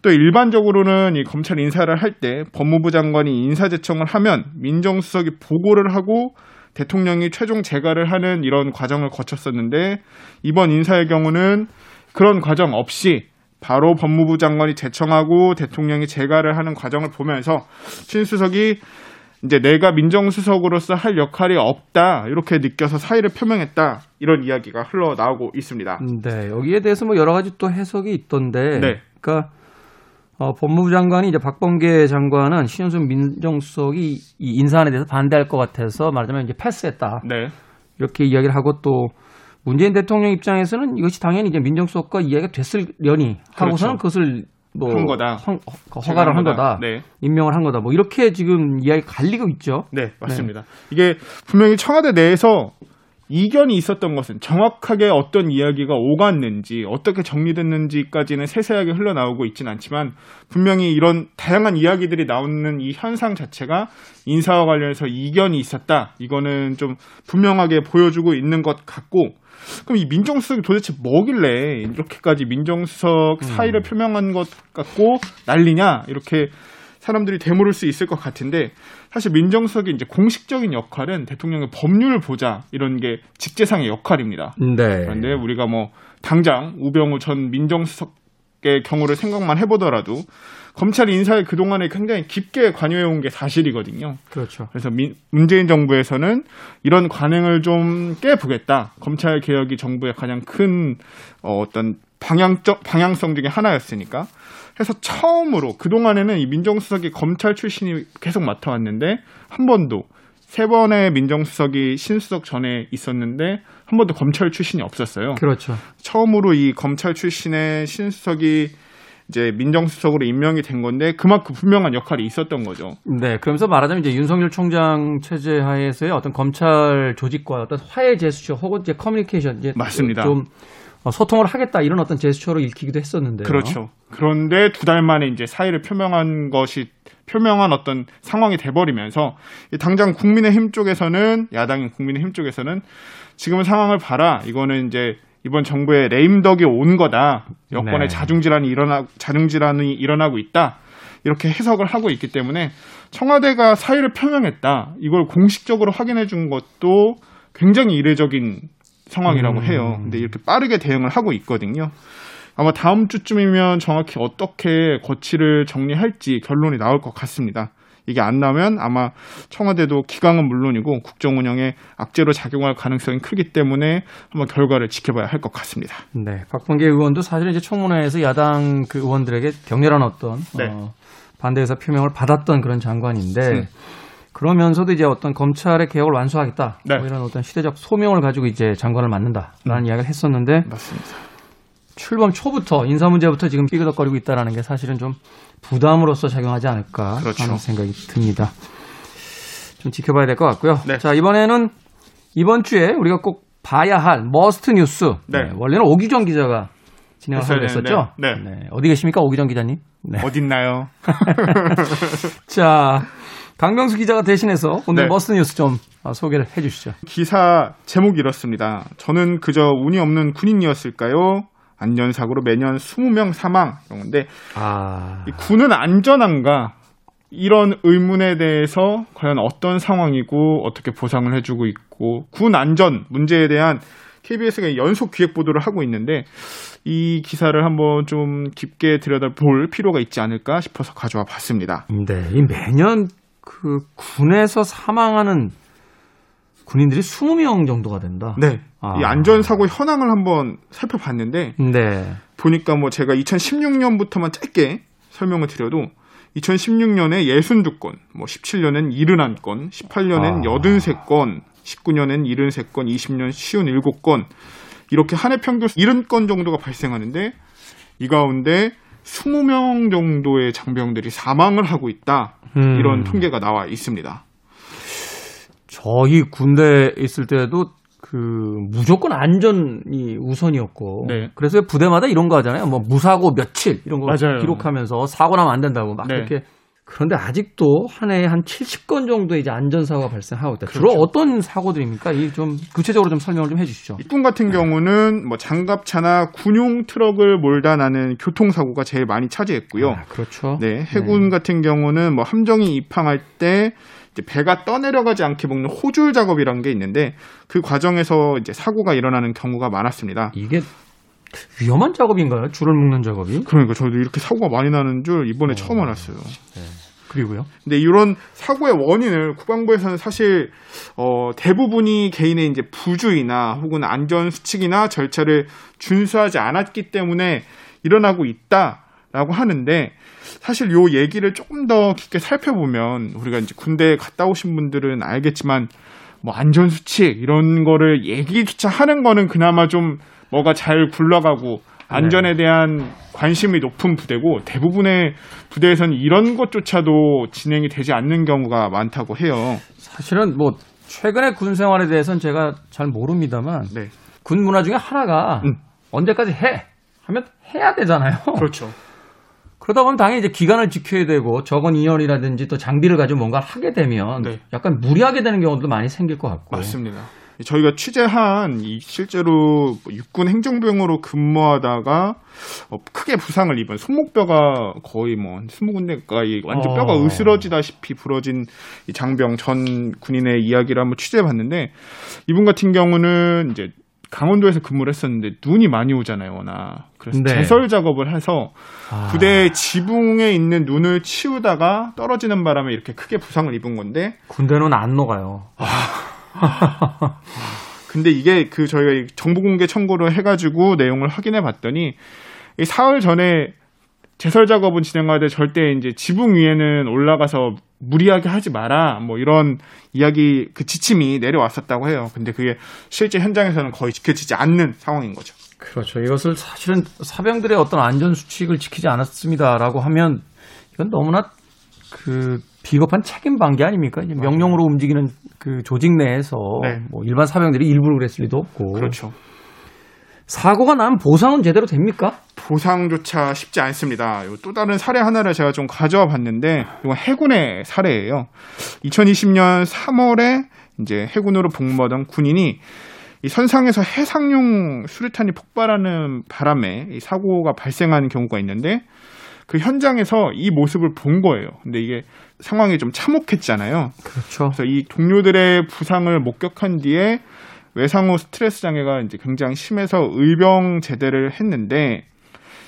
또 0.00 0.10
일반적으로는 0.10 1.16
이 1.16 1.24
검찰 1.24 1.58
인사를 1.58 1.94
할 1.94 2.14
때 2.20 2.44
법무부 2.52 2.90
장관이 2.90 3.44
인사 3.44 3.68
제청을 3.68 4.06
하면 4.06 4.44
민정수석이 4.56 5.32
보고를 5.40 5.94
하고 5.94 6.34
대통령이 6.72 7.30
최종 7.30 7.62
재가를 7.62 8.10
하는 8.10 8.42
이런 8.42 8.72
과정을 8.72 9.10
거쳤었는데 9.10 10.00
이번 10.42 10.70
인사의 10.70 11.08
경우는 11.08 11.66
그런 12.14 12.40
과정 12.40 12.72
없이 12.72 13.26
바로 13.64 13.94
법무부 13.94 14.36
장관이 14.36 14.74
제청하고 14.74 15.54
대통령이 15.54 16.06
재가를 16.06 16.58
하는 16.58 16.74
과정을 16.74 17.08
보면서 17.10 17.64
신수석이 17.84 18.78
이제 19.42 19.58
내가 19.58 19.92
민정수석으로서 19.92 20.94
할 20.94 21.16
역할이 21.16 21.56
없다 21.56 22.26
이렇게 22.28 22.58
느껴서 22.58 22.98
사의를 22.98 23.30
표명했다 23.30 24.00
이런 24.18 24.44
이야기가 24.44 24.82
흘러나오고 24.82 25.52
있습니다. 25.54 25.98
네, 26.22 26.50
여기에 26.50 26.80
대해서 26.80 27.06
뭐 27.06 27.16
여러 27.16 27.32
가지 27.32 27.56
또 27.56 27.70
해석이 27.70 28.12
있던데, 28.12 28.80
네. 28.80 29.00
그러니까 29.20 29.50
어, 30.38 30.52
법무부 30.52 30.90
장관이 30.90 31.28
이제 31.28 31.38
박범계 31.38 32.06
장관은 32.06 32.66
신현수 32.66 32.98
민정수석이 33.00 34.18
이 34.38 34.54
인사안에 34.60 34.90
대해서 34.90 35.06
반대할 35.08 35.46
것 35.48 35.56
같아서 35.56 36.10
말하자면 36.10 36.44
이제 36.44 36.54
패스했다 36.58 37.22
네, 37.28 37.48
이렇게 37.98 38.24
이야기를 38.24 38.54
하고 38.54 38.80
또 38.82 39.08
문재인 39.64 39.92
대통령 39.92 40.30
입장에서는 40.32 40.98
이것이 40.98 41.20
당연히 41.20 41.48
이제 41.48 41.58
민정수석과 41.58 42.20
이야기가 42.20 42.52
됐으려니 42.52 43.38
하고서는 43.54 43.96
그것을 43.96 44.44
뭐 44.76 44.88
그렇죠. 44.88 44.98
한 44.98 45.06
거다. 45.06 45.34
헌- 45.36 45.60
허가를 45.94 46.36
한 46.36 46.42
거다, 46.44 46.78
네. 46.80 47.02
임명을 47.20 47.54
한 47.54 47.62
거다, 47.62 47.78
뭐 47.80 47.92
이렇게 47.92 48.32
지금 48.32 48.80
이야기 48.82 49.02
갈리고 49.02 49.48
있죠. 49.50 49.84
네, 49.92 50.12
맞습니다. 50.20 50.64
이게 50.90 51.14
분명히 51.46 51.76
청와대 51.76 52.10
내에서 52.12 52.72
이견이 53.28 53.74
있었던 53.76 54.14
것은 54.16 54.40
정확하게 54.40 55.08
어떤 55.08 55.50
이야기가 55.50 55.94
오갔는지 55.94 56.84
어떻게 56.86 57.22
정리됐는지까지는 57.22 58.46
세세하게 58.46 58.92
흘러나오고 58.92 59.46
있지는 59.46 59.72
않지만 59.72 60.12
분명히 60.50 60.92
이런 60.92 61.28
다양한 61.36 61.76
이야기들이 61.76 62.26
나오는 62.26 62.80
이 62.80 62.92
현상 62.92 63.34
자체가 63.34 63.88
인사와 64.26 64.66
관련해서 64.66 65.06
이견이 65.06 65.58
있었다. 65.58 66.14
이거는 66.18 66.76
좀 66.76 66.96
분명하게 67.26 67.80
보여주고 67.80 68.34
있는 68.34 68.62
것 68.62 68.84
같고 68.84 69.30
그럼 69.84 69.98
이 69.98 70.06
민정수석이 70.06 70.62
도대체 70.62 70.92
뭐길래 71.02 71.82
이렇게까지 71.82 72.44
민정수석 72.44 73.42
사의를 73.42 73.82
표명한 73.82 74.32
것 74.32 74.48
같고 74.72 75.18
난리냐 75.46 76.04
이렇게 76.08 76.48
사람들이 76.98 77.38
되물을 77.38 77.74
수 77.74 77.86
있을 77.86 78.06
것 78.06 78.16
같은데 78.16 78.70
사실 79.10 79.30
민정수석의 79.32 79.94
이제 79.94 80.06
공식적인 80.08 80.72
역할은 80.72 81.26
대통령의 81.26 81.68
법률 81.70 82.18
보좌 82.18 82.62
이런 82.72 82.96
게 82.96 83.18
직제상의 83.36 83.88
역할입니다. 83.88 84.54
네. 84.58 85.04
그런데 85.04 85.32
우리가 85.34 85.66
뭐 85.66 85.90
당장 86.22 86.74
우병우 86.78 87.18
전 87.18 87.50
민정수석 87.50 88.14
경우를 88.84 89.16
생각만 89.16 89.58
해보더라도 89.58 90.14
검찰 90.74 91.08
인사에 91.08 91.44
그동안에 91.44 91.88
굉장히 91.88 92.26
깊게 92.26 92.72
관여해 92.72 93.04
온 93.04 93.20
게 93.20 93.30
사실이거든요. 93.30 94.18
그렇죠. 94.30 94.68
그래서 94.72 94.90
민- 94.90 95.14
문재인 95.30 95.68
정부에서는 95.68 96.42
이런 96.82 97.08
관행을 97.08 97.62
좀 97.62 98.16
깨보겠다. 98.20 98.92
검찰 99.00 99.40
개혁이 99.40 99.76
정부의 99.76 100.14
가장 100.14 100.40
큰 100.40 100.96
어, 101.42 101.60
어떤 101.60 101.96
방향적 102.20 102.82
방향성 102.82 103.34
중에 103.36 103.46
하나였으니까. 103.46 104.26
해서 104.80 104.92
처음으로 105.00 105.76
그 105.78 105.88
동안에는 105.88 106.38
이 106.40 106.46
민정수석이 106.46 107.12
검찰 107.12 107.54
출신이 107.54 108.06
계속 108.20 108.42
맡아왔는데 108.42 109.18
한 109.48 109.66
번도 109.66 110.02
세 110.40 110.66
번의 110.66 111.12
민정수석이 111.12 111.96
신수석 111.96 112.44
전에 112.44 112.88
있었는데 112.90 113.60
한 113.84 113.96
번도 113.98 114.14
검찰 114.14 114.50
출신이 114.50 114.82
없었어요. 114.82 115.36
그렇죠. 115.36 115.76
처음으로 116.02 116.54
이 116.54 116.72
검찰 116.72 117.14
출신의 117.14 117.86
신수석이 117.86 118.70
이제 119.28 119.52
민정수석으로 119.56 120.24
임명이 120.26 120.62
된 120.62 120.82
건데 120.82 121.12
그만큼 121.16 121.54
분명한 121.54 121.94
역할이 121.94 122.24
있었던 122.26 122.62
거죠. 122.64 122.96
네, 123.04 123.38
그러면서 123.38 123.66
말하자면 123.66 124.04
이제 124.04 124.14
윤석열 124.14 124.50
총장 124.50 125.20
체제 125.22 125.58
하에서의 125.60 126.12
어떤 126.12 126.32
검찰 126.32 127.14
조직과 127.16 127.62
어떤 127.62 127.78
화해 127.88 128.16
제스처 128.16 128.54
혹은 128.54 128.80
이제 128.80 128.92
커뮤니케이션 128.92 129.58
이제 129.58 129.72
맞습니다. 129.76 130.22
좀 130.22 130.44
어, 131.04 131.10
소통을 131.10 131.46
하겠다 131.46 131.82
이런 131.82 132.00
어떤 132.00 132.16
제스처로 132.16 132.60
읽히기도 132.60 132.98
했었는데요. 132.98 133.46
그렇죠. 133.46 133.90
그런데 134.10 134.72
두 134.72 134.86
달 134.86 135.02
만에 135.02 135.26
이제 135.26 135.44
사의를 135.46 135.82
표명한 135.82 136.50
것이 136.50 136.90
표명한 137.26 137.72
어떤 137.72 138.06
상황이 138.20 138.56
돼버리면서 138.56 139.36
이 139.72 139.78
당장 139.78 140.12
국민의힘 140.12 140.72
쪽에서는 140.72 141.48
야당인 141.52 141.90
국민의힘 141.90 142.32
쪽에서는 142.32 142.82
지금 143.36 143.62
상황을 143.62 143.98
봐라. 143.98 144.40
이거는 144.46 144.86
이제 144.86 145.16
이번 145.44 145.62
정부의 145.62 146.08
레임덕이 146.08 146.64
온 146.64 146.96
거다. 146.96 147.46
여권의 147.72 148.00
네. 148.00 148.08
자중질환이 148.08 148.66
일어나 148.68 149.06
자중질환이 149.18 149.92
일어나고 149.92 150.38
있다. 150.38 150.78
이렇게 151.24 151.48
해석을 151.48 151.86
하고 151.86 152.10
있기 152.10 152.32
때문에 152.32 152.70
청와대가 153.10 153.74
사의를 153.74 154.12
표명했다. 154.12 154.94
이걸 155.00 155.26
공식적으로 155.26 155.92
확인해 155.92 156.26
준 156.26 156.50
것도 156.50 157.16
굉장히 157.54 157.94
이례적인 157.94 158.60
상황이라고 159.06 159.60
음. 159.60 159.64
해요. 159.64 159.98
근데 160.02 160.18
이렇게 160.18 160.38
빠르게 160.44 160.78
대응을 160.78 161.08
하고 161.08 161.32
있거든요. 161.32 161.90
아마 162.56 162.72
다음 162.72 163.08
주쯤이면 163.08 163.80
정확히 163.80 164.18
어떻게 164.18 164.98
거치를 165.02 165.66
정리할지 165.66 166.40
결론이 166.44 166.78
나올 166.78 167.00
것 167.00 167.12
같습니다. 167.14 167.70
이게 168.06 168.20
안 168.20 168.38
나면 168.38 168.78
아마 168.80 169.10
청와대도 169.48 170.02
기강은 170.02 170.46
물론이고 170.48 171.00
국정 171.00 171.38
운영에 171.38 171.74
악재로 171.96 172.32
작용할 172.32 172.74
가능성이 172.74 173.18
크기 173.18 173.52
때문에 173.52 174.02
한번 174.30 174.46
결과를 174.48 174.88
지켜봐야 174.88 175.26
할 175.26 175.40
것 175.40 175.52
같습니다. 175.52 175.94
네, 176.12 176.44
박범계 176.50 176.86
의원도 176.86 177.20
사실 177.20 177.48
이제 177.48 177.60
청문회에서 177.60 178.22
야당 178.22 178.84
그 178.88 178.98
의원들에게 178.98 179.50
격렬한 179.66 180.02
어떤 180.02 180.38
네. 180.56 180.68
어, 180.70 180.92
반대 181.38 181.60
의사 181.60 181.74
표명을 181.74 182.10
받았던 182.14 182.60
그런 182.62 182.80
장관인데 182.80 183.40
음. 183.40 183.66
그러면서도 184.32 184.92
이제 184.92 185.04
어떤 185.04 185.32
검찰의 185.34 185.88
개혁을 185.88 186.12
완수하겠다 186.14 186.78
네. 186.86 186.96
뭐 186.96 187.06
이런 187.06 187.20
어떤 187.22 187.42
시대적 187.42 187.76
소명을 187.76 188.20
가지고 188.20 188.46
이제 188.46 188.72
장관을 188.72 189.08
맡는다라는 189.08 189.86
이야기를 189.86 190.06
했었는데 190.08 190.62
맞습니다. 190.68 191.08
출범 191.96 192.30
초부터 192.32 192.86
인사 192.86 193.08
문제부터 193.08 193.48
지금 193.48 193.66
삐그덕거리고 193.66 194.16
있다라는 194.16 194.52
게 194.52 194.62
사실은 194.62 194.98
좀 194.98 195.12
부담으로서 195.62 196.28
작용하지 196.28 196.66
않을까 196.68 197.16
그렇죠. 197.20 197.42
하는 197.44 197.56
생각이 197.58 197.92
듭니다. 197.92 198.50
좀 199.78 199.92
지켜봐야 199.92 200.26
될 200.26 200.36
것 200.36 200.46
같고요. 200.46 200.78
네. 200.86 200.98
자 200.98 201.12
이번에는 201.14 201.68
이번 202.34 202.62
주에 202.64 202.88
우리가 202.92 203.18
꼭 203.18 203.44
봐야 203.62 203.98
할 203.98 204.22
must 204.24 204.70
뉴스. 204.72 205.12
네. 205.26 205.50
원래는 205.56 205.86
오기정 205.86 206.24
기자가 206.24 206.68
진행을 207.18 207.42
했어야 207.42 207.58
했었죠. 207.62 208.08
되는데, 208.20 208.50
네. 208.50 208.68
어디 208.70 208.88
계십니까 208.88 209.20
오기정 209.22 209.46
기자님? 209.46 209.76
네. 210.02 210.20
어딨나요? 210.22 210.88
자 212.46 213.02
강명수 213.56 213.96
기자가 213.96 214.22
대신해서 214.22 214.82
오늘 214.86 215.04
네. 215.04 215.08
must 215.08 215.32
뉴스 215.32 215.54
좀 215.56 215.78
어, 216.02 216.12
소개를 216.12 216.46
해주시죠. 216.56 216.92
기사 217.06 217.72
제목이 217.86 218.18
이렇습니다. 218.18 218.84
저는 218.98 219.40
그저 219.40 219.70
운이 219.70 219.98
없는 219.98 220.32
군인이었을까요? 220.34 221.44
안전사고로 221.84 222.42
매년 222.42 222.76
20명 222.76 223.32
사망 223.32 223.76
이런 223.86 224.00
건데 224.00 224.26
아이 224.56 225.30
군은 225.38 225.72
안전한가? 225.72 226.74
이런 227.36 227.74
의문에 227.82 228.36
대해서 228.36 229.04
과연 229.14 229.40
어떤 229.40 229.80
상황이고 229.80 230.64
어떻게 230.64 230.92
보상을 230.92 231.34
해주고 231.34 231.66
있고 231.66 232.26
군 232.30 232.54
안전 232.54 233.06
문제에 233.08 233.48
대한 233.48 233.80
KBS가 234.22 234.76
연속 234.76 235.10
기획 235.10 235.34
보도를 235.34 235.60
하고 235.60 235.82
있는데 235.82 236.24
이 236.84 237.22
기사를 237.22 237.52
한번 237.64 238.06
좀 238.06 238.44
깊게 238.54 238.98
들여다볼 238.98 239.68
필요가 239.70 240.00
있지 240.00 240.20
않을까 240.20 240.60
싶어서 240.60 240.94
가져와 240.94 241.24
봤습니다. 241.24 241.86
네, 242.06 242.22
이 242.32 242.42
매년 242.42 243.08
그 243.40 243.80
군에서 243.96 244.62
사망하는 244.62 245.50
군인들이 246.64 247.00
20명 247.00 247.66
정도가 247.66 247.98
된다. 248.00 248.34
네. 248.38 248.60
아. 248.80 248.98
이 249.00 249.04
안전사고 249.04 249.66
현황을 249.66 250.10
한번 250.10 250.58
살펴봤는데 250.70 251.54
네. 251.58 252.14
보니까 252.36 252.76
뭐 252.76 252.90
제가 252.90 253.14
2016년부터만 253.14 254.32
짧게 254.32 254.82
설명을 255.10 255.46
드려도 255.46 255.86
2016년에 256.36 257.26
62건, 257.26 257.96
뭐 258.12 258.26
17년엔 258.26 258.92
71건, 258.92 259.70
18년엔 259.70 260.38
아. 260.38 260.58
83건, 260.58 261.42
19년엔 261.62 262.26
73건, 262.26 262.86
20년 262.88 263.30
57건 263.30 264.24
이렇게 264.90 265.16
한 265.16 265.32
해 265.32 265.36
평균 265.38 265.68
70건 265.68 266.28
정도가 266.28 266.58
발생하는데 266.58 267.32
이 268.00 268.08
가운데 268.08 268.72
20명 269.04 269.90
정도의 269.90 270.52
장병들이 270.52 271.10
사망을 271.10 271.62
하고 271.64 271.88
있다. 271.88 272.34
음. 272.56 272.76
이런 272.78 273.04
통계가 273.04 273.38
나와 273.38 273.66
있습니다. 273.66 274.24
저희 275.74 276.22
군대에 276.22 276.92
있을 276.98 277.26
때도 277.26 277.66
그 278.00 278.16
무조건 278.70 279.12
안전이 279.12 280.16
우선이었고 280.20 281.06
네. 281.08 281.30
그래서 281.34 281.62
부대마다 281.62 282.06
이런 282.06 282.28
거 282.28 282.36
하잖아요. 282.36 282.66
뭐 282.66 282.78
무사고 282.78 283.34
며칠 283.34 283.80
이런 283.86 284.00
거 284.00 284.06
맞아요. 284.06 284.38
기록하면서 284.40 285.06
사고 285.06 285.36
나면 285.36 285.52
안 285.52 285.60
된다고 285.60 285.94
막 285.94 286.06
네. 286.08 286.16
그렇게 286.16 286.42
그런데 286.86 287.16
아직도 287.16 287.86
한 287.90 288.10
해에 288.10 288.26
한 288.26 288.42
70건 288.42 289.08
정도 289.08 289.36
이제 289.36 289.50
안전사고가 289.50 290.10
발생하고 290.10 290.56
있다. 290.56 290.66
주로 290.66 290.88
그렇죠. 290.90 291.00
어떤 291.00 291.40
사고들입니까? 291.40 292.12
이 292.12 292.30
좀 292.32 292.58
구체적으로 292.74 293.08
좀 293.08 293.18
설명을 293.18 293.48
좀 293.48 293.58
해주시죠. 293.58 293.96
이군 294.00 294.22
같은 294.22 294.50
경우는 294.50 295.26
뭐 295.26 295.38
장갑차나 295.38 296.32
군용 296.32 296.84
트럭을 296.84 297.38
몰다 297.38 297.76
나는 297.76 298.16
교통사고가 298.18 298.84
제일 298.84 299.06
많이 299.06 299.28
차지했고요. 299.30 299.92
아, 299.92 300.02
그렇죠. 300.10 300.58
네, 300.60 300.84
해군 300.94 301.30
같은 301.30 301.62
경우는 301.62 302.14
뭐 302.14 302.22
함정이 302.22 302.74
입항할 302.76 303.20
때 303.38 303.72
배가 304.22 304.64
떠내려가지 304.64 305.24
않게 305.24 305.48
먹는 305.48 305.70
호줄 305.70 306.12
작업이라는 306.12 306.62
게 306.62 306.70
있는데 306.70 307.14
그 307.48 307.60
과정에서 307.60 308.38
이제 308.38 308.52
사고가 308.52 308.94
일어나는 308.94 309.32
경우가 309.32 309.70
많았습니다. 309.70 310.32
이게 310.34 310.60
위험한 311.60 311.92
작업인가요? 311.94 312.50
줄을 312.50 312.74
묶는 312.74 313.02
작업이? 313.02 313.42
그러니까 313.44 313.74
저도 313.74 313.96
이렇게 313.96 314.20
사고가 314.20 314.48
많이 314.48 314.70
나는 314.70 315.02
줄 315.02 315.28
이번에 315.28 315.52
어. 315.52 315.54
처음 315.54 315.80
알았어요. 315.80 316.16
그리고요. 317.08 317.44
근데 317.62 317.78
이런 317.78 318.16
사고의 318.32 318.74
원인을 318.76 319.34
국방부에서는 319.36 319.96
사실 319.96 320.50
어, 320.96 321.30
대부분이 321.36 322.10
개인의 322.12 322.48
이제 322.48 322.62
부주의나 322.70 323.60
혹은 323.62 323.84
안전 323.84 324.30
수칙이나 324.30 324.88
절차를 324.88 325.46
준수하지 325.78 326.38
않았기 326.38 326.90
때문에 326.90 327.44
일어나고 327.84 328.24
있다 328.24 328.83
라고 329.14 329.32
하는데 329.32 329.92
사실 330.40 330.72
요 330.72 330.90
얘기를 330.90 331.34
조금 331.34 331.68
더 331.68 331.94
깊게 331.94 332.18
살펴보면 332.18 333.12
우리가 333.14 333.38
이제 333.38 333.54
군대에 333.56 333.96
갔다 333.96 334.26
오신 334.26 334.56
분들은 334.56 335.04
알겠지만 335.04 335.68
뭐 336.20 336.34
안전 336.34 336.68
수칙 336.68 337.22
이런 337.22 337.62
거를 337.62 338.06
얘기조차 338.06 338.68
하는 338.68 339.04
거는 339.04 339.28
그나마 339.28 339.68
좀 339.68 339.98
뭐가 340.32 340.52
잘 340.52 340.88
굴러가고 340.88 341.60
안전에 341.86 342.34
대한 342.34 342.90
관심이 343.12 343.60
높은 343.60 343.94
부대고 343.94 344.40
대부분의 344.44 345.14
부대에서는 345.50 345.94
이런 345.96 346.36
것조차도 346.36 347.28
진행이 347.30 347.68
되지 347.68 347.92
않는 347.92 348.24
경우가 348.24 348.68
많다고 348.70 349.16
해요. 349.16 349.60
사실은 349.76 350.36
뭐 350.36 350.56
최근의 350.88 351.34
군 351.36 351.54
생활에 351.54 351.86
대해서는 351.86 352.18
제가 352.18 352.56
잘 352.70 352.88
모릅니다만 352.88 353.66
네. 353.76 353.90
군 354.24 354.42
문화 354.42 354.64
중에 354.64 354.74
하나가 354.74 355.40
음. 355.44 355.58
언제까지 355.92 356.32
해 356.32 356.64
하면 357.04 357.24
해야 357.54 357.76
되잖아요. 357.76 358.16
그렇죠. 358.34 358.68
그러다 359.64 359.82
보면 359.82 359.96
당연히 359.96 360.18
이제 360.18 360.28
기간을 360.28 360.68
지켜야 360.68 361.06
되고 361.06 361.42
적은 361.42 361.74
인원이라든지 361.74 362.48
또 362.48 362.58
장비를 362.58 362.98
가지고 362.98 363.20
뭔가를 363.20 363.46
하게 363.46 363.72
되면 363.72 364.20
네. 364.20 364.38
약간 364.52 364.78
무리하게 364.78 365.22
되는 365.22 365.40
경우도 365.40 365.68
많이 365.68 365.88
생길 365.88 366.18
것 366.18 366.28
같고. 366.28 366.54
맞습니다. 366.54 366.98
저희가 367.42 367.74
취재한 367.74 368.60
이 368.60 368.78
실제로 368.80 369.78
뭐 369.82 369.92
육군 369.92 370.28
행정병으로 370.28 371.00
근무하다가 371.00 372.16
어, 372.68 372.78
크게 372.92 373.16
부상을 373.16 373.58
입은 373.58 373.78
손목뼈가 373.78 374.74
거의 374.84 375.16
뭐 375.16 375.40
스무 375.48 375.72
군데 375.72 375.96
가까이 376.00 376.42
완전 376.44 376.72
어. 376.72 376.74
뼈가 376.74 377.02
으스러지다시피 377.02 377.94
부러진 377.94 378.44
이 378.86 378.92
장병 378.92 379.38
전 379.38 379.92
군인의 379.92 380.44
이야기를 380.44 380.80
한번 380.80 380.98
취재해 380.98 381.22
봤는데 381.22 381.72
이분 382.26 382.44
같은 382.44 382.72
경우는 382.72 383.48
이제 383.52 383.72
강원도에서 384.14 384.60
근무를 384.60 384.92
했었는데 384.92 385.38
눈이 385.44 385.66
많이 385.66 385.92
오잖아요, 385.92 386.36
워낙. 386.36 386.88
그래서 386.98 387.20
네. 387.20 387.34
제설 387.34 387.66
작업을 387.66 388.14
해서 388.14 388.52
아, 388.90 389.08
부대 389.10 389.50
지붕에 389.50 390.32
있는 390.32 390.64
눈을 390.64 391.02
치우다가 391.02 391.94
떨어지는 391.96 392.44
바람에 392.44 392.72
이렇게 392.72 392.92
크게 392.92 393.16
부상을 393.16 393.52
입은 393.52 393.74
건데 393.74 394.16
군대는 394.28 394.72
안 394.72 394.94
녹아요. 394.94 395.48
근데 397.88 398.10
이게 398.10 398.48
그 398.48 398.68
저희가 398.68 399.08
정보 399.16 399.42
공개 399.42 399.66
청구를 399.66 400.12
해가지고 400.12 400.76
내용을 400.76 401.08
확인해 401.08 401.40
봤더니 401.40 401.96
이 402.58 402.64
사흘 402.64 403.00
전에 403.00 403.52
제설 404.18 404.46
작업은 404.46 404.82
진행하되 404.82 405.28
절대 405.28 405.72
이제 405.72 405.92
지붕 405.94 406.34
위에는 406.34 406.86
올라가서 406.88 407.56
무리하게 407.78 408.28
하지 408.28 408.50
마라 408.50 409.00
뭐 409.00 409.18
이런 409.18 409.58
이야기 409.92 410.48
그 410.54 410.64
지침이 410.64 411.18
내려왔었다고 411.18 411.88
해요. 411.88 412.08
근데 412.14 412.32
그게 412.32 412.56
실제 412.88 413.18
현장에서는 413.18 413.70
거의 413.72 413.92
지켜지지 413.92 414.34
않는 414.34 414.74
상황인 414.76 415.14
거죠. 415.14 415.34
그렇죠. 415.58 416.00
이것을 416.00 416.36
사실은 416.36 416.82
사병들의 416.84 417.56
어떤 417.56 417.80
안전 417.80 418.14
수칙을 418.14 418.58
지키지 418.58 418.88
않았습니다라고 418.88 419.80
하면 419.80 420.22
이건 420.74 420.90
너무나 420.90 421.30
그 421.92 422.38
비겁한 422.62 423.02
책임 423.02 423.38
방기 423.38 423.62
아닙니까? 423.62 424.02
이제 424.02 424.14
명령으로 424.14 424.64
움직이는 424.64 425.08
그 425.38 425.62
조직 425.64 425.94
내에서 425.96 426.36
네. 426.62 426.80
뭐 426.90 427.04
일반 427.04 427.26
사병들이 427.26 427.66
일부러 427.66 427.96
그랬을 427.98 428.24
리도 428.24 428.38
없고 428.38 428.72
그렇죠. 428.72 429.12
사고가 430.26 430.74
나면 430.74 430.98
보상은 430.98 431.42
제대로 431.42 431.66
됩니까? 431.66 432.18
보상조차 432.44 433.32
쉽지 433.32 433.60
않습니다. 433.60 434.26
요또 434.26 434.52
다른 434.52 434.76
사례 434.76 435.00
하나를 435.00 435.32
제가 435.32 435.52
좀 435.52 435.66
가져와 435.66 436.06
봤는데 436.06 436.66
이건 436.84 436.96
해군의 436.96 437.64
사례예요. 437.64 438.26
2020년 438.84 439.64
3월에 439.64 440.44
이제 440.80 441.06
해군으로 441.10 441.48
복무하던 441.48 442.04
군인이 442.06 442.58
이 443.22 443.28
선상에서 443.28 443.80
해상용 443.80 444.86
수류탄이 444.86 445.32
폭발하는 445.32 446.24
바람에 446.28 446.88
이 446.90 447.00
사고가 447.00 447.52
발생하는 447.54 448.10
경우가 448.10 448.38
있는데 448.40 448.82
그 449.46 449.56
현장에서 449.56 450.32
이 450.34 450.50
모습을 450.50 450.90
본 450.94 451.22
거예요. 451.22 451.48
근데 451.62 451.80
이게 451.80 452.02
상황이 452.40 452.76
좀 452.76 452.90
참혹했잖아요. 452.92 453.92
그렇죠. 454.02 454.50
그래서 454.50 454.64
이 454.64 454.84
동료들의 454.84 455.66
부상을 455.68 456.18
목격한 456.20 456.78
뒤에 456.78 457.20
외상후 457.74 458.18
스트레스 458.18 458.60
장애가 458.60 459.00
이제 459.00 459.16
굉장히 459.20 459.54
심해서 459.54 460.08
의병 460.12 460.80
제대를 460.82 461.32
했는데 461.32 462.04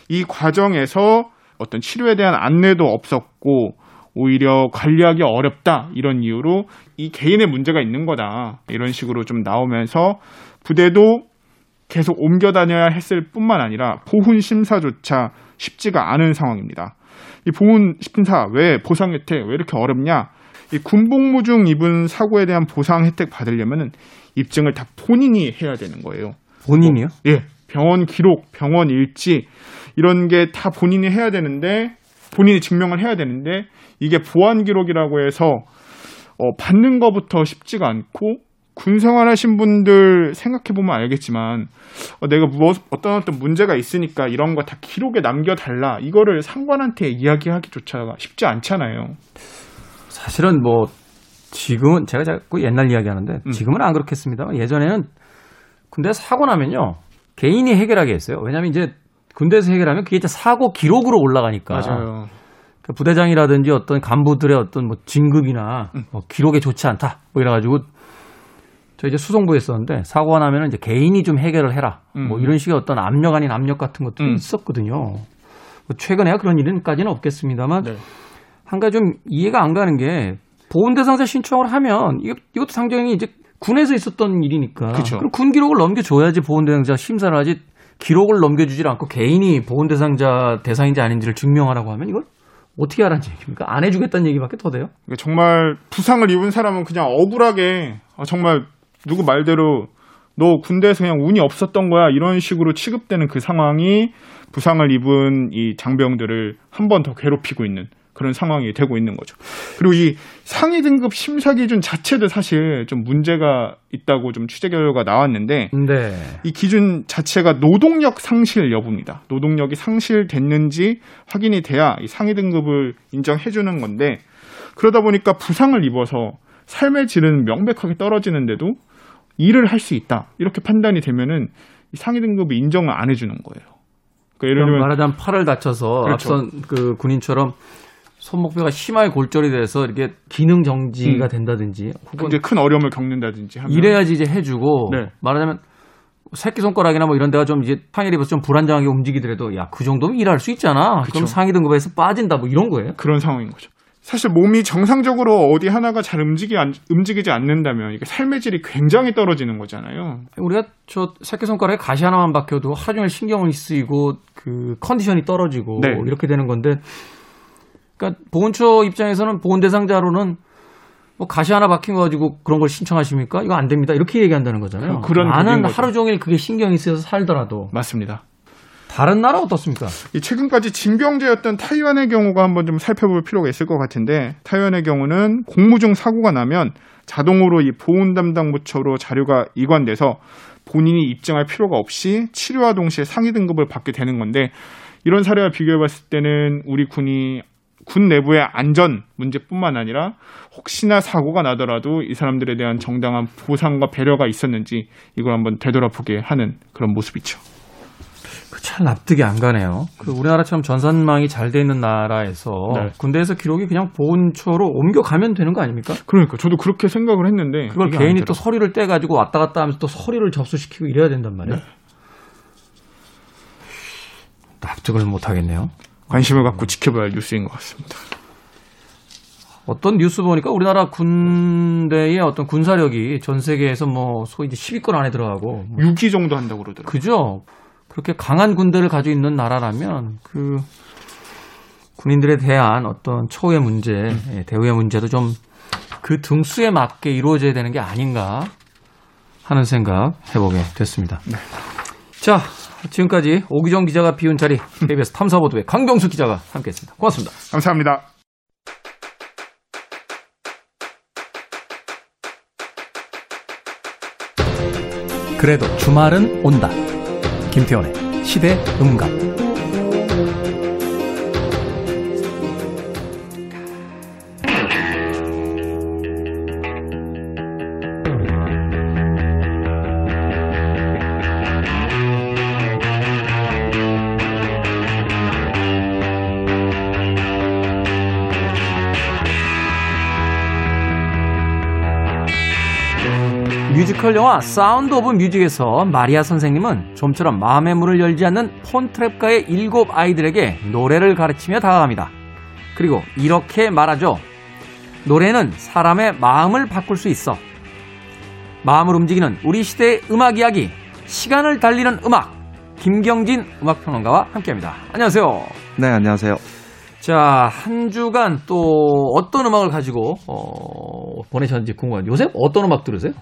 이 0.09 0.25
과정에서 0.25 1.31
어떤 1.59 1.81
치료에 1.81 2.17
대한 2.17 2.35
안내도 2.35 2.85
없었고 2.85 3.77
오히려 4.15 4.69
관리하기 4.73 5.23
어렵다 5.23 5.91
이런 5.95 6.23
이유로 6.23 6.65
이 6.97 7.11
개인의 7.11 7.47
문제가 7.47 7.81
있는 7.81 8.07
거다 8.07 8.61
이런 8.69 8.93
식으로 8.93 9.25
좀 9.25 9.43
나오면서 9.43 10.19
부대도 10.65 11.25
계속 11.89 12.21
옮겨 12.21 12.53
다녀야 12.53 12.87
했을 12.87 13.27
뿐만 13.31 13.61
아니라 13.61 14.01
보훈 14.09 14.41
심사조차 14.41 15.33
쉽지가 15.59 16.13
않은 16.15 16.33
상황입니다. 16.33 16.97
이 17.47 17.51
보훈 17.51 17.95
심사 18.01 18.47
왜 18.53 18.83
보상 18.83 19.13
혜택 19.13 19.47
왜 19.47 19.55
이렇게 19.55 19.77
어렵냐? 19.77 20.31
이 20.73 20.79
군복무 20.79 21.45
중 21.45 21.69
입은 21.69 22.09
사고에 22.09 22.45
대한 22.45 22.67
보상 22.67 23.05
혜택 23.05 23.31
받으려면은 23.31 23.93
입증을 24.35 24.75
다 24.75 24.85
본인이 24.97 25.53
해야 25.63 25.75
되는 25.75 26.03
거예요. 26.03 26.33
본인이요? 26.67 27.07
예, 27.27 27.45
병원 27.69 28.07
기록, 28.07 28.51
병원 28.53 28.91
일지 28.91 29.47
이런 29.97 30.29
게 30.29 30.51
다 30.53 30.71
본인이 30.71 31.09
해야 31.11 31.31
되는데 31.31 31.97
본인이 32.35 32.61
증명을 32.61 33.01
해야 33.01 33.17
되는데 33.17 33.67
이게 33.99 34.19
보안 34.19 34.65
기록이라고 34.65 35.25
해서 35.25 35.65
어, 36.39 36.57
받는 36.59 36.99
것부터 37.01 37.45
쉽지가 37.45 37.89
않고 37.89 38.37
군 38.75 38.99
생활 38.99 39.27
하신 39.29 39.57
분들 39.57 40.35
생각해 40.35 40.75
보면 40.75 40.95
알겠지만 40.95 41.67
어, 42.21 42.29
내가 42.29 42.45
무엇 42.47 42.77
어떤 42.91 43.15
어떤 43.15 43.39
문제가 43.39 43.75
있으니까 43.75 44.27
이런 44.29 44.55
거 44.55 44.63
다 44.63 44.77
기록에 44.83 45.23
남겨 45.23 45.55
달라 45.55 45.99
이거를 46.01 46.43
상관한테 46.43 47.09
이야기하기조차 47.09 48.01
쉽지 48.19 48.45
않잖아요. 48.45 49.15
사실은 50.09 50.61
뭐 50.63 50.87
지금은 51.53 52.05
제가 52.07 52.25
자꾸 52.25 52.63
옛날 52.63 52.91
이야기하는데 52.91 53.41
음. 53.47 53.51
지금은 53.51 53.81
안 53.81 53.95
그렇겠습니다만 53.95 54.59
예전에는 54.59 55.05
군대 55.89 56.13
사고 56.13 56.45
나면요 56.45 56.97
개인이 57.37 57.75
해결하게 57.75 58.13
했어요. 58.13 58.41
왜냐하면 58.45 58.69
이제 58.71 58.93
군대에서 59.37 59.71
해결하면 59.71 60.05
그게 60.05 60.17
이제 60.17 60.29
사고 60.29 60.73
기록으로 60.73 61.21
올라가니까 61.21 62.27
그 62.81 62.93
부대장이라든지 62.95 63.71
어떤 63.71 64.01
간부들의 64.01 64.57
어떤 64.57 64.87
뭐 64.87 64.97
진급이나 65.05 65.91
음. 65.95 66.05
뭐 66.11 66.23
기록에 66.29 66.59
좋지 66.59 66.87
않다 66.87 67.19
뭐 67.33 67.43
이래가지고 67.43 67.81
저 68.97 69.09
이제 69.09 69.19
수송부에 69.19 69.59
있었는데 69.59 70.05
사고가 70.05 70.39
나면은 70.39 70.69
이제 70.69 70.79
개인이 70.81 71.23
좀 71.23 71.39
해결을 71.39 71.75
해라 71.75 72.01
뭐 72.15 72.39
음. 72.39 72.43
이런 72.43 72.57
식의 72.57 72.75
어떤 72.75 72.99
압력 72.99 73.35
아닌 73.35 73.51
압력 73.51 73.77
같은 73.77 74.07
것들이 74.07 74.29
음. 74.29 74.35
있었거든요. 74.35 74.95
뭐 74.95 75.97
최근에야 75.99 76.39
그런 76.39 76.59
일은까지는 76.59 77.11
없겠습니다만 77.11 77.83
네. 77.83 77.97
한 78.65 78.81
가지 78.81 78.99
좀 78.99 79.13
이해가 79.27 79.63
안 79.63 79.75
가는 79.75 79.97
게 79.99 80.39
보훈 80.73 80.95
대상자 80.95 81.27
신청을 81.27 81.67
하면 81.73 82.21
이것도 82.23 82.69
상정이 82.71 83.13
이제 83.13 83.29
군에서 83.59 83.95
있었던 83.95 84.43
일이니까 84.43 84.93
그쵸. 84.93 85.19
그럼 85.19 85.31
군 85.31 85.53
기록을 85.53 85.77
넘겨줘야지 85.77 86.41
보훈 86.41 86.65
대상자 86.65 86.97
심사를 86.97 87.37
하지 87.37 87.61
기록을 87.99 88.41
넘겨주질 88.41 88.87
않고 88.89 89.07
개인이 89.09 89.63
보훈 89.63 89.89
대상자 89.89 90.61
대상인지 90.63 91.01
아닌지를 91.01 91.35
증명하라고 91.35 91.91
하면 91.93 92.09
이걸 92.09 92.23
어떻게 92.79 93.03
하라는 93.03 93.23
얘기입니까? 93.33 93.65
안 93.69 93.85
해주겠다는 93.85 94.27
얘기밖에 94.29 94.57
더 94.59 94.71
돼요? 94.71 94.89
정말 95.17 95.77
부상을 95.91 96.31
입은 96.31 96.51
사람은 96.51 96.85
그냥 96.85 97.07
억울하게 97.07 97.97
아, 98.17 98.25
정말 98.25 98.65
누구 99.07 99.25
말대로 99.25 99.87
너 100.39 100.59
군대에서 100.63 101.05
그냥 101.05 101.19
운이 101.27 101.41
없었던 101.41 101.89
거야 101.89 102.11
이런 102.11 102.39
식으로 102.41 102.75
취급되는 102.75 103.29
그 103.29 103.41
상황이 103.41 104.13
부상을 104.53 104.91
입은 104.91 105.51
이 105.53 105.77
장병들을 105.77 106.57
한 106.71 106.89
번 106.89 107.03
더 107.03 107.15
괴롭히고 107.15 107.65
있는 107.65 107.87
그런 108.17 108.33
상황이 108.33 108.73
되고 108.73 108.97
있는 108.97 109.17
거죠. 109.17 109.37
그리고 109.79 109.95
이 109.95 110.17
상위 110.45 110.83
등급 110.83 111.15
심사 111.15 111.55
기준 111.55 111.81
자체도 111.81 112.29
사실 112.29 112.87
좀 112.87 113.05
문제가 113.05 113.77
있다고 113.93 114.33
좀 114.33 114.47
취재 114.47 114.69
결과가 114.69 115.05
나왔는데 115.05 115.71
네. 115.73 116.13
이 116.43 116.53
기준 116.53 117.05
자체가 117.07 117.61
노동력 117.61 118.21
상실 118.21 118.73
여부입니다. 118.73 119.23
노동력이 119.29 119.75
상실됐는지 119.75 121.01
확인이 121.29 121.61
돼야 121.63 121.97
이 122.01 122.07
상위 122.07 122.35
등급을 122.35 122.95
인정해 123.13 123.51
주는 123.51 123.81
건데 123.81 124.19
그러다 124.77 125.01
보니까 125.03 125.35
부상을 125.35 125.83
입어서 125.85 126.33
삶의 126.67 127.07
질은 127.07 127.45
명백하게 127.45 127.97
떨어지는데도 127.97 128.75
일을 129.39 129.67
할 129.67 129.79
수 129.79 129.95
있다. 129.95 130.29
이렇게 130.39 130.61
판단이 130.63 131.01
되면은 131.01 131.49
이 131.93 131.97
상위 131.97 132.21
등급을 132.21 132.57
인정을 132.57 132.91
안 132.91 133.11
해주는 133.11 133.33
거예요. 133.35 133.77
그러니까 134.39 134.49
예를 134.49 134.65
들면 134.67 134.81
말하자면 134.81 135.17
팔을 135.17 135.45
다쳐서 135.45 136.03
그렇죠. 136.03 136.35
앞선 136.35 136.63
그 136.63 136.97
군인처럼 136.97 137.53
손목뼈가 138.27 138.71
심하게 138.71 139.11
골절이 139.11 139.51
돼서 139.51 139.85
이렇게 139.85 140.15
기능 140.29 140.65
정지가 140.65 141.27
음. 141.27 141.29
된다든지 141.29 141.93
혹은 142.07 142.19
굉장히 142.29 142.43
큰 142.43 142.59
어려움을 142.59 142.91
겪는다든지 142.91 143.61
하면 143.61 143.73
이래야지 143.73 144.15
이제 144.15 144.25
해주고 144.29 144.89
네. 144.93 145.11
말하자면 145.21 145.61
새끼 146.33 146.61
손가락이나 146.61 147.07
뭐 147.07 147.15
이런 147.15 147.31
데가 147.31 147.45
좀 147.45 147.63
이제 147.63 147.77
파열이 147.93 148.15
입어서 148.17 148.31
좀 148.31 148.41
불안정하게 148.41 148.87
움직이더라도 148.87 149.55
야 149.57 149.69
그 149.71 149.85
정도면 149.85 150.17
일할 150.19 150.41
수 150.41 150.51
있잖아. 150.51 151.03
그쵸. 151.03 151.13
그럼 151.13 151.27
상위 151.27 151.53
등급에서 151.53 151.91
빠진다 151.95 152.39
뭐 152.39 152.49
이런 152.49 152.69
거예요. 152.69 152.95
그런 152.97 153.21
상황인 153.21 153.49
거죠. 153.51 153.71
사실 154.01 154.31
몸이 154.31 154.63
정상적으로 154.65 155.51
어디 155.53 155.69
하나가 155.69 156.03
잘 156.03 156.21
움직이 156.21 156.57
안- 156.57 156.73
움직이지 156.91 157.31
않는다면 157.31 157.93
이게 157.93 158.05
삶의 158.05 158.41
질이 158.41 158.61
굉장히 158.63 159.15
떨어지는 159.15 159.59
거잖아요. 159.59 160.21
우리가 160.39 160.65
저 160.87 161.15
새끼 161.23 161.47
손가락에 161.47 161.77
가시 161.77 162.05
하나만 162.05 162.33
박혀도 162.33 162.75
하루 162.75 162.97
종일 162.97 163.09
신경이 163.09 163.53
쓰이고 163.53 164.15
그 164.35 164.77
컨디션이 164.81 165.25
떨어지고 165.25 165.81
네. 165.83 165.89
이렇게 166.07 166.27
되는 166.27 166.47
건데 166.47 166.81
그러니까 167.97 168.21
보건처 168.31 168.85
입장에서는 168.85 169.41
보건 169.41 169.61
대상자로는 169.61 170.37
뭐 171.19 171.27
가시 171.27 171.53
하나 171.55 171.67
박힌 171.67 171.95
거 171.95 172.03
가지고 172.03 172.39
그런 172.45 172.61
걸 172.61 172.69
신청하십니까? 172.69 173.43
이거 173.43 173.55
안 173.55 173.69
됩니다. 173.69 173.95
이렇게 173.95 174.21
얘기한다는 174.21 174.61
거잖아요. 174.61 175.01
그- 175.01 175.09
그런 175.09 175.29
나는. 175.31 175.65
하루 175.65 175.93
종일 175.93 176.19
그게 176.19 176.37
신경이 176.37 176.77
쓰여서 176.77 177.01
살더라도 177.03 177.71
맞습니다. 177.73 178.25
다른 178.89 179.21
나라 179.21 179.41
어떻습니까? 179.41 179.87
이 180.15 180.21
최근까지 180.21 180.73
징병제였던 180.73 181.57
타이완의 181.57 182.09
경우가 182.09 182.43
한번 182.43 182.67
좀 182.67 182.79
살펴볼 182.79 183.23
필요가 183.23 183.49
있을 183.49 183.67
것 183.67 183.79
같은데 183.79 184.37
타이완의 184.45 184.83
경우는 184.85 185.45
공무 185.45 185.79
중 185.79 185.93
사고가 185.95 186.33
나면 186.33 186.73
자동으로 187.05 187.61
이 187.61 187.73
보훈 187.73 188.15
담당 188.15 188.53
부처로 188.53 188.97
자료가 188.97 189.47
이관돼서 189.55 190.19
본인이 190.65 191.03
입증할 191.11 191.45
필요가 191.47 191.77
없이 191.79 192.27
치료와 192.33 192.73
동시에 192.75 193.05
상위 193.05 193.33
등급을 193.33 193.67
받게 193.69 193.93
되는 193.93 194.19
건데 194.19 194.51
이런 195.05 195.23
사례와 195.23 195.51
비교해 195.51 195.79
봤을 195.79 196.07
때는 196.09 196.63
우리 196.67 196.87
군이 196.87 197.43
군 197.87 198.09
내부의 198.09 198.47
안전 198.53 199.05
문제뿐만 199.17 199.77
아니라 199.77 200.15
혹시나 200.57 201.01
사고가 201.01 201.43
나더라도 201.43 202.03
이 202.03 202.15
사람들에 202.15 202.57
대한 202.57 202.79
정당한 202.79 203.27
보상과 203.47 203.91
배려가 203.91 204.27
있었는지 204.27 204.89
이걸 205.17 205.33
한번 205.33 205.59
되돌아보게 205.59 206.19
하는 206.19 206.57
그런 206.75 206.93
모습이죠. 206.93 207.39
그잘 208.51 208.85
납득이 208.85 209.23
안 209.23 209.39
가네요. 209.39 209.87
그 209.99 210.11
우리나라처럼 210.11 210.63
전산망이 210.63 211.29
잘 211.29 211.51
돼 211.53 211.61
있는 211.61 211.81
나라에서 211.81 212.51
네. 212.75 212.91
군대에서 212.99 213.35
기록이 213.35 213.67
그냥 213.67 213.93
보온초로 213.93 214.67
옮겨가면 214.67 215.35
되는 215.35 215.53
거 215.53 215.61
아닙니까? 215.63 215.95
그러니까 216.07 216.37
저도 216.39 216.57
그렇게 216.57 216.89
생각을 216.89 217.27
했는데 217.27 217.69
그걸 217.69 217.91
개인이. 217.91 218.21
또 218.23 218.33
서류를 218.33 218.73
떼 218.73 218.87
가지고 218.87 219.15
왔다 219.17 219.39
갔다 219.39 219.61
하면서 219.61 219.79
또 219.79 219.87
서류를 219.87 220.31
접수시키고 220.33 220.87
이래야 220.87 221.09
된단 221.09 221.37
말이에요. 221.37 221.61
납득을 224.61 225.05
못 225.05 225.29
하겠네요. 225.29 225.71
관심을 226.09 226.43
갖고 226.45 226.67
지켜봐야 226.67 227.05
할 227.05 227.11
뉴스인 227.11 227.45
것 227.45 227.53
같습니다. 227.53 227.97
어떤 229.67 229.97
뉴스 229.99 230.23
보니까 230.23 230.51
우리나라 230.51 230.91
군대의 230.91 232.21
어떤 232.21 232.47
군사력이 232.47 233.21
전 233.21 233.41
세계에서 233.41 233.87
뭐 233.87 234.25
소위 234.25 234.47
이제 234.47 234.57
10위권 234.57 234.95
안에 234.95 235.11
들어가고 235.11 235.65
뭐 235.69 235.79
6위 235.79 236.13
정도 236.13 236.37
한다고 236.37 236.63
그러더라고요. 236.63 236.91
그죠? 236.91 237.43
그렇게 237.89 238.13
강한 238.17 238.55
군대를 238.55 238.89
가지고 238.89 239.15
있는 239.15 239.35
나라라면 239.35 240.19
그 240.23 240.59
군인들에 241.97 242.37
대한 242.37 242.87
어떤 242.87 243.29
처우의 243.29 243.61
문제, 243.61 243.93
예, 244.35 244.45
대우의 244.45 244.73
문제도 244.73 245.09
좀 245.09 245.35
그 246.07 246.21
등수에 246.21 246.71
맞게 246.71 247.11
이루어져야 247.11 247.53
되는 247.53 247.73
게 247.73 247.81
아닌가 247.81 248.45
하는 249.43 249.65
생각 249.65 250.15
해보게 250.29 250.63
됐습니다. 250.77 251.19
자, 252.21 252.41
지금까지 252.91 253.45
오기정 253.49 253.85
기자가 253.87 254.17
비운 254.17 254.37
자리 254.37 254.59
KBS 254.89 255.13
탐사보도의 255.13 255.65
강병수 255.67 256.09
기자가 256.09 256.41
함께했습니다. 256.53 256.95
고맙습니다. 256.97 257.33
감사합니다. 257.51 258.03
그래도 265.39 265.67
주말은 265.77 266.45
온다. 266.45 266.69
김태원의 267.53 268.25
시대 268.25 268.57
음감. 268.81 269.56
뮤지컬 294.07 294.15
영화 294.15 294.41
Sound 294.41 294.95
of 294.95 295.11
Music에서 295.13 295.85
마리아 295.85 296.23
선생님은 296.23 296.95
좀처럼 296.95 297.41
마음의 297.41 297.75
문을 297.75 297.99
열지 297.99 298.25
않는 298.27 298.63
폰트랩가의 298.63 299.49
일곱 299.49 299.89
아이들에게 299.91 300.59
노래를 300.71 301.17
가르치며 301.17 301.59
다가갑니다. 301.59 302.11
그리고 302.77 303.03
이렇게 303.17 303.69
말하죠. 303.69 304.19
노래는 305.07 305.51
사람의 305.51 306.19
마음을 306.21 306.67
바꿀 306.69 306.97
수 306.97 307.09
있어. 307.09 307.37
마음을 308.63 308.95
움직이는 308.95 309.39
우리 309.45 309.65
시대의 309.65 310.03
음악 310.13 310.39
이야기, 310.39 310.71
시간을 311.07 311.59
달리는 311.59 311.99
음악, 312.07 312.33
김경진 312.77 313.45
음악평론가와 313.61 314.29
함께 314.33 314.53
합니다. 314.53 314.75
안녕하세요. 314.93 315.43
네, 315.79 315.89
안녕하세요. 315.89 316.37
자, 317.01 317.51
한 317.51 317.91
주간 317.91 318.41
또 318.47 319.13
어떤 319.17 319.47
음악을 319.47 319.71
가지고 319.71 320.17
어, 320.29 321.23
보내셨는지 321.31 321.73
궁금한데 321.73 322.09
요새 322.11 322.29
어떤 322.35 322.67
음악 322.67 322.85
들으세요? 322.85 323.13